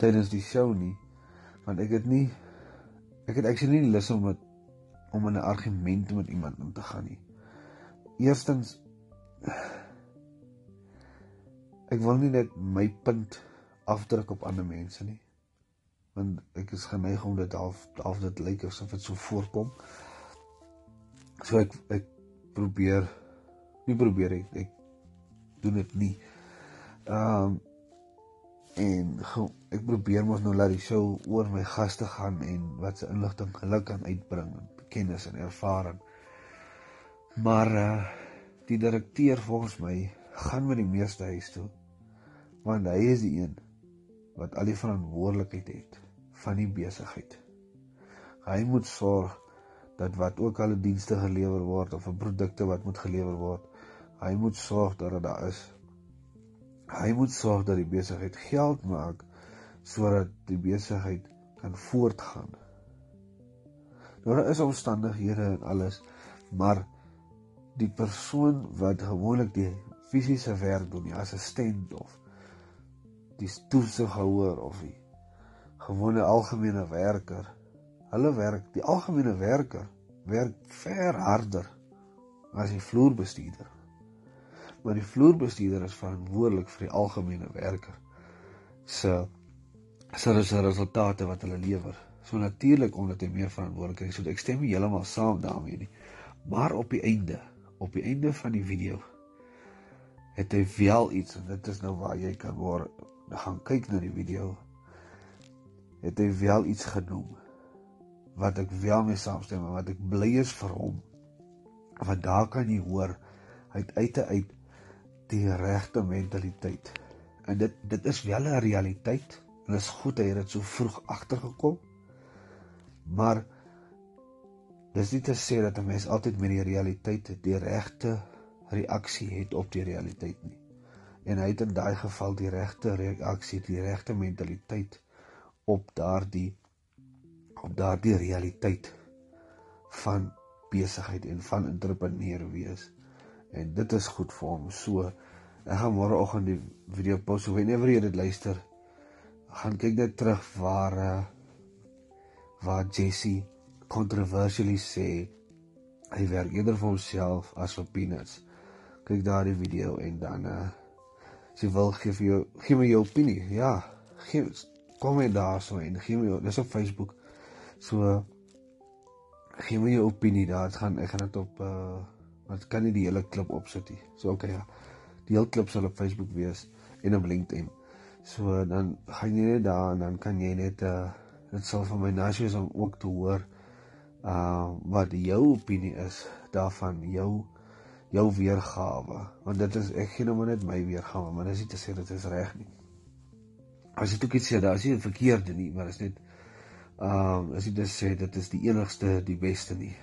tydens 0.00 0.30
die 0.32 0.42
show 0.44 0.70
nie, 0.76 0.94
want 1.66 1.82
ek 1.82 1.98
het 1.98 2.06
nie 2.08 2.28
ek 3.28 3.36
het 3.36 3.50
actually 3.50 3.82
nie 3.82 3.90
lus 3.92 4.08
om 4.14 4.22
met 4.30 4.38
om 5.10 5.26
in 5.26 5.38
'n 5.38 5.48
argument 5.52 6.12
met 6.14 6.28
iemand 6.28 6.60
om 6.60 6.72
te 6.72 6.82
gaan 6.82 7.04
nie. 7.04 7.18
Eerstens 8.18 8.80
ek 11.88 12.00
wil 12.00 12.16
nie 12.16 12.30
net 12.30 12.56
my 12.56 12.88
punt 13.02 13.42
afdruk 13.84 14.30
op 14.30 14.42
ander 14.42 14.64
mense 14.64 15.04
nie 15.04 15.20
want 16.12 16.40
ek 16.58 16.72
is 16.76 16.84
geneig 16.90 17.24
om 17.24 17.36
dit 17.38 17.52
half 17.52 17.86
half 18.02 18.20
dit 18.20 18.42
lyk 18.42 18.64
asof 18.68 18.90
dit 18.90 19.02
so 19.02 19.14
voorkom. 19.14 19.70
So 21.46 21.60
ek 21.62 21.74
ek 21.94 22.06
probeer 22.56 23.06
nie 23.86 23.96
probeer 23.96 24.36
ek, 24.40 24.54
ek 24.66 24.70
doen 25.64 25.80
dit 25.80 25.94
nie. 25.94 26.14
Ehm 27.06 27.44
um, 27.44 27.60
en 28.80 29.08
go, 29.32 29.48
ek 29.74 29.82
probeer 29.84 30.22
mos 30.24 30.42
nou 30.44 30.52
laat 30.54 30.70
die 30.72 30.82
show 30.82 31.18
oor 31.28 31.48
my 31.50 31.64
gaste 31.66 32.06
gaan 32.06 32.38
en 32.46 32.60
wat 32.80 33.00
se 33.00 33.08
inligting 33.10 33.50
geluk 33.58 33.88
kan 33.88 34.04
uitbring 34.06 34.52
en 34.56 34.68
kennis 34.90 35.26
en 35.30 35.38
ervaring. 35.48 36.00
Maar 37.42 37.76
uh 37.84 37.92
die 38.70 38.78
direkteur 38.78 39.40
volgens 39.42 39.80
my 39.82 39.94
gaan 40.46 40.66
met 40.66 40.78
die 40.78 40.86
meeste 40.86 41.24
huis 41.26 41.48
toe 41.50 41.64
want 42.62 42.86
hy 42.86 42.98
is 43.10 43.24
die 43.24 43.32
een 43.40 43.56
wat 44.38 44.54
al 44.60 44.68
die 44.68 44.76
verantwoordelikheid 44.78 45.70
het 45.74 45.98
van 46.44 46.60
die 46.60 46.68
besigheid. 46.68 47.34
Hy 48.46 48.60
moet 48.68 48.86
sorg 48.88 49.34
dat 50.00 50.14
wat 50.20 50.40
ook 50.40 50.60
al 50.60 50.76
'n 50.76 50.80
dienste 50.84 51.16
gelewer 51.24 51.64
word 51.72 51.94
of 51.94 52.06
'n 52.08 52.16
produkte 52.16 52.64
wat 52.64 52.84
moet 52.84 52.98
gelewer 52.98 53.36
word, 53.36 53.66
hy 54.20 54.32
moet 54.34 54.56
sorg 54.56 54.96
dat 54.96 55.10
dit 55.10 55.22
daar 55.22 55.46
is. 55.48 55.60
Hy 56.88 57.12
moet 57.12 57.32
sorg 57.32 57.64
dat 57.64 57.76
die 57.76 57.90
besigheid 57.98 58.36
geld 58.36 58.84
maak 58.84 59.24
sodat 59.82 60.28
die 60.44 60.58
besigheid 60.58 61.28
kan 61.60 61.76
voortgaan. 61.76 62.50
Nou 64.24 64.36
daar 64.36 64.50
is 64.50 64.60
omstandighede 64.60 65.42
en 65.42 65.62
alles, 65.62 66.02
maar 66.50 66.84
die 67.80 67.88
persoon 67.88 68.66
wat 68.76 69.02
gewoonlik 69.02 69.54
die 69.54 69.70
fisiese 70.10 70.56
werk 70.60 70.90
doen, 70.90 71.06
die 71.08 71.14
assistent 71.14 71.94
of 71.94 72.18
die 73.40 73.48
toesighouer 73.72 74.58
of 74.60 74.80
die 74.84 74.96
gewone 75.80 76.22
algemene 76.22 76.84
werker. 76.90 77.48
Hulle 78.10 78.34
werk, 78.36 78.66
die 78.74 78.84
algemene 78.84 79.36
werker 79.38 79.86
werk 80.28 80.56
ver 80.82 81.16
harder 81.16 81.70
as 82.52 82.72
die 82.74 82.82
vloerbestuurder. 82.82 83.68
Maar 84.82 84.98
die 84.98 85.06
vloerbestuurder 85.06 85.86
is 85.86 85.96
verantwoordelik 85.96 86.68
vir 86.74 86.88
die 86.88 86.94
algemene 86.96 87.48
werker 87.54 87.96
se 88.90 89.26
se 90.16 90.60
resultate 90.60 91.26
wat 91.26 91.42
hulle 91.46 91.58
lewer. 91.58 92.09
So 92.30 92.38
natuurlik 92.38 92.94
omdat 92.94 93.24
hy 93.24 93.28
meer 93.34 93.50
verantwoordelik 93.50 94.04
is, 94.06 94.14
so 94.20 94.30
ek 94.30 94.38
stem 94.38 94.62
heeltemal 94.62 95.02
saam 95.04 95.40
daarmee 95.42 95.80
nie. 95.80 95.88
Maar 96.46 96.76
op 96.78 96.92
die 96.94 97.02
einde, 97.02 97.40
op 97.82 97.96
die 97.96 98.04
einde 98.06 98.30
van 98.32 98.54
die 98.54 98.62
video 98.64 99.00
het 100.36 100.54
hy 100.54 100.62
wel 100.76 101.10
iets 101.18 101.36
en 101.40 101.48
dit 101.50 101.68
is 101.72 101.80
nou 101.82 101.96
waar 101.98 102.16
jy 102.16 102.30
kan 102.38 102.54
hoor 102.54 102.86
gaan 103.30 103.58
kyk 103.66 103.90
na 103.90 103.98
die 104.00 104.12
video 104.14 104.54
het 106.04 106.22
hy 106.22 106.28
wel 106.38 106.70
iets 106.70 106.86
genoem 106.94 107.26
wat 108.40 108.60
ek 108.62 108.70
wel 108.82 109.04
mee 109.10 109.18
saamstem 109.20 109.66
en 109.66 109.74
wat 109.76 109.90
ek 109.92 109.98
bly 110.12 110.30
is 110.40 110.52
vir 110.56 110.72
hom. 110.72 110.96
Want 112.00 112.22
daar 112.24 112.46
kan 112.52 112.70
jy 112.70 112.78
hoor 112.86 113.12
hy 113.74 113.82
het 113.82 113.92
uit 113.98 114.20
uit 114.30 114.54
die 115.30 115.44
regte 115.60 116.02
mentaliteit. 116.06 116.92
En 117.50 117.58
dit 117.60 117.74
dit 117.90 118.06
is 118.06 118.22
wel 118.24 118.48
'n 118.48 118.62
realiteit 118.64 119.42
en 119.66 119.74
dit 119.74 119.82
is 119.82 119.90
goed 120.00 120.18
hy 120.18 120.30
het 120.30 120.40
dit 120.40 120.50
so 120.50 120.60
vroeg 120.60 121.02
agtergekom. 121.06 121.78
Maar 123.16 123.42
dis 124.94 125.12
nie 125.14 125.22
te 125.26 125.34
sê 125.34 125.60
dat 125.62 125.78
'n 125.78 125.86
mens 125.86 126.06
altyd 126.06 126.40
met 126.40 126.50
die 126.50 126.62
realiteit 126.62 127.30
die 127.42 127.58
regte 127.58 128.20
reaksie 128.70 129.30
het 129.30 129.54
op 129.54 129.70
die 129.72 129.82
realiteit 129.82 130.42
nie. 130.42 130.58
En 131.24 131.38
hy 131.38 131.48
het 131.52 131.60
in 131.60 131.74
daai 131.74 131.94
geval 131.94 132.34
die 132.34 132.48
regte 132.48 132.94
reaksie, 132.94 133.60
die 133.60 133.80
regte 133.80 134.14
mentaliteit 134.14 135.00
op 135.64 135.90
daardie 135.94 136.56
op 137.62 137.76
daardie 137.76 138.16
realiteit 138.16 138.94
van 140.02 140.32
besigheid 140.70 141.26
en 141.26 141.42
van 141.42 141.66
entrepreneur 141.68 142.50
wees. 142.50 142.92
En 143.52 143.74
dit 143.74 143.92
is 143.92 144.06
goed 144.06 144.32
vir 144.32 144.48
hom. 144.48 144.70
So 144.70 145.10
ek 145.66 145.76
gaan 145.82 145.94
môreoggend 145.94 146.46
die 146.46 146.60
video 146.88 147.18
post 147.18 147.44
so 147.44 147.52
whenever 147.52 147.90
jy 147.90 148.00
dit 148.00 148.16
luister, 148.16 148.56
gaan 149.60 149.76
kyk 149.76 149.98
net 149.98 150.16
terug 150.16 150.46
waar 150.56 150.96
uh, 150.96 151.24
waar 152.62 152.86
Jesse 152.92 153.40
controversially 153.88 154.76
sê 154.78 155.08
hy 156.10 156.26
werk 156.30 156.52
eerder 156.54 156.76
vir 156.76 156.88
homself 156.88 157.52
as 157.56 157.76
vir 157.78 157.86
peanuts. 157.94 158.40
Kyk 159.06 159.24
daardie 159.26 159.56
video 159.58 159.96
en 160.02 160.18
dan 160.20 160.46
uh 160.46 160.66
sy 161.60 161.68
wil 161.74 161.90
gee 161.92 162.14
vir 162.16 162.26
jou 162.26 162.40
gee 162.64 162.76
my 162.78 162.86
jou 162.88 163.00
opinie. 163.04 163.40
Ja, 163.52 163.72
gee 164.28 164.44
kom 165.00 165.18
net 165.20 165.34
daarso 165.34 165.80
en 165.80 165.98
gee 166.04 166.18
my 166.20 166.38
dis 166.44 166.60
op 166.62 166.68
Facebook. 166.70 167.14
So 167.80 168.20
gee 169.66 169.80
my 169.80 169.94
jou 169.96 170.06
opinie 170.08 170.46
daar. 170.50 170.68
Dit 170.70 170.80
gaan 170.82 170.98
ek 170.98 171.14
gaan 171.14 171.26
dit 171.26 171.40
op 171.40 171.64
uh 171.64 171.98
wat 172.50 172.66
kan 172.66 172.82
nie 172.82 172.92
die 172.92 173.06
hele 173.06 173.22
klip 173.30 173.50
opsit 173.54 173.90
nie. 173.90 174.00
So 174.18 174.34
okay 174.34 174.52
ja. 174.56 174.64
Die 175.28 175.36
hele 175.38 175.48
klip 175.48 175.70
sal 175.70 175.86
op 175.86 175.96
Facebook 175.96 176.32
wees 176.34 176.66
en 177.02 177.16
op 177.16 177.26
LinkedIn. 177.30 177.70
So 178.26 178.64
dan 178.68 178.96
gaan 179.06 179.36
jy 179.36 179.54
net 179.54 179.64
daar 179.64 179.94
en 179.94 180.06
dan 180.06 180.18
kan 180.18 180.40
jy 180.42 180.54
net 180.58 180.82
uh 180.82 181.08
dit 181.50 181.66
sal 181.66 181.84
van 181.84 182.00
my 182.00 182.10
nasie 182.14 182.46
is 182.46 182.54
om 182.54 182.68
ook 182.72 182.98
te 183.02 183.06
hoor 183.10 183.46
uh 184.24 184.68
wat 184.92 185.14
jou 185.16 185.40
opinie 185.54 185.94
is 186.04 186.26
daarvan 186.52 187.00
jou 187.10 187.44
jou 188.10 188.26
weergawe. 188.34 189.20
Want 189.44 189.58
dit 189.58 189.76
is 189.80 189.92
ek 189.92 190.16
gee 190.16 190.26
nou 190.26 190.36
maar 190.36 190.52
net 190.52 190.66
my 190.66 190.80
weergawe 190.86 191.32
maar 191.32 191.48
dis 191.50 191.62
nie 191.64 191.70
te 191.70 191.78
sê 191.80 191.94
dit 191.96 192.10
is 192.10 192.26
reg 192.30 192.52
nie. 192.58 192.68
As 193.94 194.14
dit 194.14 194.24
ook 194.24 194.36
iets 194.38 194.52
sê 194.52 194.60
daar 194.60 194.74
is 194.74 194.84
nie 194.84 194.94
'n 194.94 195.00
verkeerde 195.00 195.54
nie 195.54 195.70
maar 195.72 195.88
is 195.88 196.00
net 196.00 196.18
um, 196.98 197.54
as 197.56 197.66
jy 197.66 197.74
dit 197.74 197.88
sê 197.88 198.14
dit 198.16 198.36
is 198.36 198.48
die 198.48 198.68
enigste 198.68 199.22
die 199.24 199.38
beste 199.38 199.74
nie. 199.74 199.96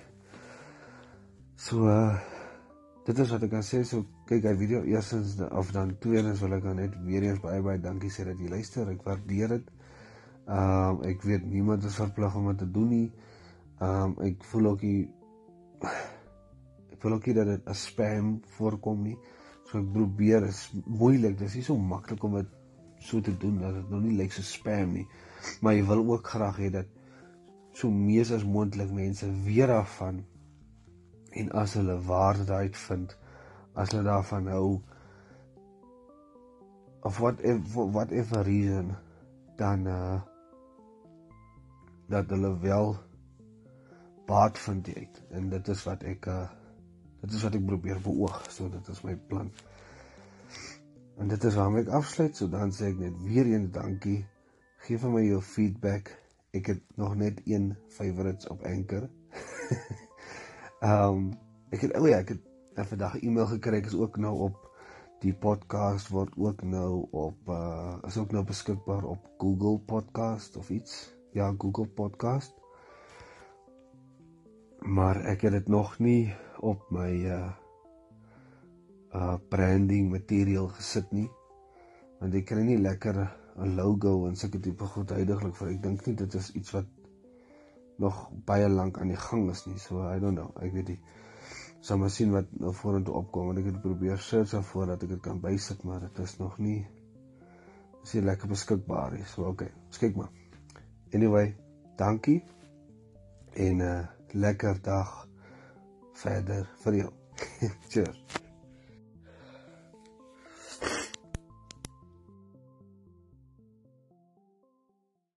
So 1.56 1.86
uh, 1.86 2.18
dit 3.06 3.18
is 3.18 3.30
wat 3.30 3.42
ek 3.42 3.50
kan 3.50 3.62
sê 3.62 3.84
so 3.84 4.04
kyk 4.28 4.44
hy 4.44 4.54
video 4.56 4.82
eersins 4.84 5.38
of 5.50 5.70
dan 5.72 5.96
tweedens 5.98 6.40
wil 6.40 6.52
ek 6.52 6.62
dan 6.62 6.76
net 6.76 6.96
weer 7.06 7.22
eens 7.22 7.40
baie 7.40 7.62
baie 7.62 7.80
dankie 7.80 8.10
sê 8.10 8.24
dat 8.24 8.38
jy 8.38 8.48
luister 8.48 8.88
ek 8.88 9.04
waardeer 9.06 9.48
dit 9.48 9.70
ehm 10.48 10.96
um, 10.96 11.02
ek 11.04 11.22
weet 11.28 11.44
niemand 11.44 11.84
is 11.84 11.98
verplig 12.00 12.34
om 12.36 12.46
dit 12.48 12.58
te 12.58 12.70
doen 12.72 12.88
nie. 12.88 13.08
Ehm 13.78 14.02
um, 14.02 14.14
ek 14.24 14.44
voel 14.48 14.66
ook 14.70 14.84
ek 16.92 17.00
voel 17.02 17.12
ook 17.18 17.26
dat 17.34 17.46
dit 17.46 17.68
'n 17.68 17.74
spam 17.74 18.40
voorkom 18.56 19.02
nie. 19.02 19.18
So 19.68 19.78
ek 19.78 19.92
probeer 19.92 20.46
is 20.46 20.72
moeilik. 20.86 21.38
Dis 21.38 21.54
nie 21.54 21.62
so 21.62 21.76
maklik 21.76 22.24
om 22.24 22.34
dit 22.34 22.46
so 22.98 23.20
te 23.20 23.36
doen 23.36 23.60
dat 23.60 23.74
dit 23.74 23.90
nou 23.90 24.00
nie 24.00 24.16
lyk 24.16 24.32
so 24.32 24.42
spam 24.42 24.92
nie. 24.92 25.06
Maar 25.60 25.74
jy 25.74 25.84
wil 25.84 26.06
ook 26.08 26.26
graag 26.26 26.56
hê 26.56 26.70
dat 26.70 26.86
so 27.72 27.90
mees 27.90 28.32
as 28.32 28.44
moontlik 28.44 28.90
mense 28.90 29.26
weer 29.44 29.66
daarvan 29.66 30.24
en 31.30 31.52
as 31.52 31.74
hulle 31.74 32.00
waarde 32.02 32.52
uitvind, 32.52 33.18
as 33.74 33.90
hulle 33.90 34.02
daarvan 34.02 34.46
hou 34.46 34.80
of 37.02 37.18
what 37.18 37.40
if 37.40 37.74
whatever 37.74 38.42
reason 38.42 38.96
dan 39.56 39.86
uh 39.86 40.20
dat 42.08 42.30
hulle 42.30 42.58
wel 42.58 42.96
baat 44.26 44.58
vind 44.58 44.84
dit 44.84 45.20
en 45.30 45.48
dit 45.52 45.68
is 45.68 45.84
wat 45.88 46.04
ek 46.08 46.26
uh 46.26 46.46
dit 47.18 47.34
is 47.34 47.42
wat 47.42 47.56
ek 47.58 47.64
probeer 47.66 47.98
beoog. 47.98 48.44
So 48.54 48.68
dit 48.70 48.88
is 48.88 49.00
my 49.02 49.16
plan. 49.30 49.48
En 51.18 51.28
dit 51.28 51.44
is 51.44 51.56
waarom 51.58 51.80
ek 51.80 51.90
afsluit. 51.98 52.36
So 52.36 52.46
dan 52.52 52.70
sê 52.74 52.92
ek 52.92 53.00
net 53.02 53.16
weer 53.24 53.48
eens 53.50 53.72
dankie. 53.74 54.20
Gee 54.86 55.00
vir 55.02 55.10
my 55.10 55.24
jou 55.26 55.40
feedback. 55.42 56.12
Ek 56.54 56.70
het 56.70 56.84
nog 57.00 57.16
net 57.18 57.42
een 57.44 57.72
favorites 57.90 58.46
op 58.54 58.62
anchor. 58.62 59.08
Um, 60.78 61.32
ek 61.74 61.88
het 61.88 61.98
o 61.98 62.06
oh 62.06 62.12
ja 62.12 62.22
ek 62.22 62.36
het 62.36 62.86
vandag 62.94 63.18
'n 63.18 63.26
e-mail 63.26 63.50
gekry. 63.58 63.82
Ek 63.82 63.90
is 63.90 63.98
ook 63.98 64.22
nou 64.22 64.36
op 64.46 64.64
die 65.20 65.34
podcast 65.34 66.14
word 66.14 66.38
ook 66.38 66.62
nou 66.62 67.08
op 67.10 67.48
uh 67.50 67.98
is 68.06 68.16
ook 68.16 68.32
nou 68.32 68.44
beskikbaar 68.46 69.04
op 69.04 69.30
Google 69.42 69.78
Podcast 69.78 70.56
of 70.56 70.70
iets. 70.70 71.17
Ja, 71.32 71.54
Google 71.58 71.86
Podcast. 71.86 72.54
Maar 74.80 75.20
ek 75.28 75.42
het 75.44 75.52
dit 75.52 75.68
nog 75.68 75.98
nie 75.98 76.34
op 76.60 76.90
my 76.90 77.10
uh 77.28 77.50
uh 79.14 79.36
branding 79.48 80.10
material 80.10 80.68
gesit 80.68 81.12
nie. 81.12 81.28
Want 82.20 82.34
ek 82.34 82.48
kry 82.48 82.64
nie 82.64 82.78
lekker 82.80 83.20
'n 83.56 83.74
logo 83.76 84.26
en 84.26 84.36
sulke 84.36 84.60
tipe 84.60 84.84
goed 84.84 85.10
heidaglik 85.10 85.56
vir. 85.56 85.68
Ek 85.68 85.82
dink 85.82 86.06
nie 86.06 86.14
dit 86.14 86.34
is 86.34 86.50
iets 86.54 86.72
wat 86.72 86.86
nog 87.98 88.28
baie 88.44 88.68
lank 88.68 88.98
aan 88.98 89.08
die 89.12 89.22
gang 89.28 89.50
is 89.50 89.66
nie. 89.66 89.78
So 89.78 90.00
I 90.00 90.18
don't 90.18 90.38
know. 90.38 90.52
Ek 90.62 90.72
weet 90.72 90.88
nie 90.88 91.00
sal 91.80 91.98
maar 91.98 92.10
sien 92.10 92.32
wat 92.34 92.50
nou 92.58 92.72
vorentoe 92.74 93.14
opkom 93.14 93.46
want 93.50 93.60
ek 93.60 93.70
het 93.70 93.80
probeer 93.82 94.18
search 94.18 94.54
af 94.58 94.66
voordat 94.72 95.02
ek 95.02 95.14
dit 95.14 95.20
kan 95.22 95.38
bysit 95.40 95.84
maar 95.86 96.00
dit 96.00 96.18
is 96.24 96.38
nog 96.38 96.58
nie 96.58 96.80
is 98.02 98.14
nie 98.16 98.24
lekker 98.26 98.50
beskikbaar 98.50 99.14
nie 99.14 99.26
so 99.30 99.46
okay 99.52 99.70
kyk 99.98 100.16
maar 100.18 100.32
anyway 101.12 101.54
dankie 101.96 102.42
en 103.54 103.76
'n 103.76 103.80
uh, 103.80 104.06
lekker 104.32 104.82
dag 104.82 105.28
verder 106.12 106.68
vir 106.82 106.94
jou. 106.94 107.12
Cheers 107.90 108.47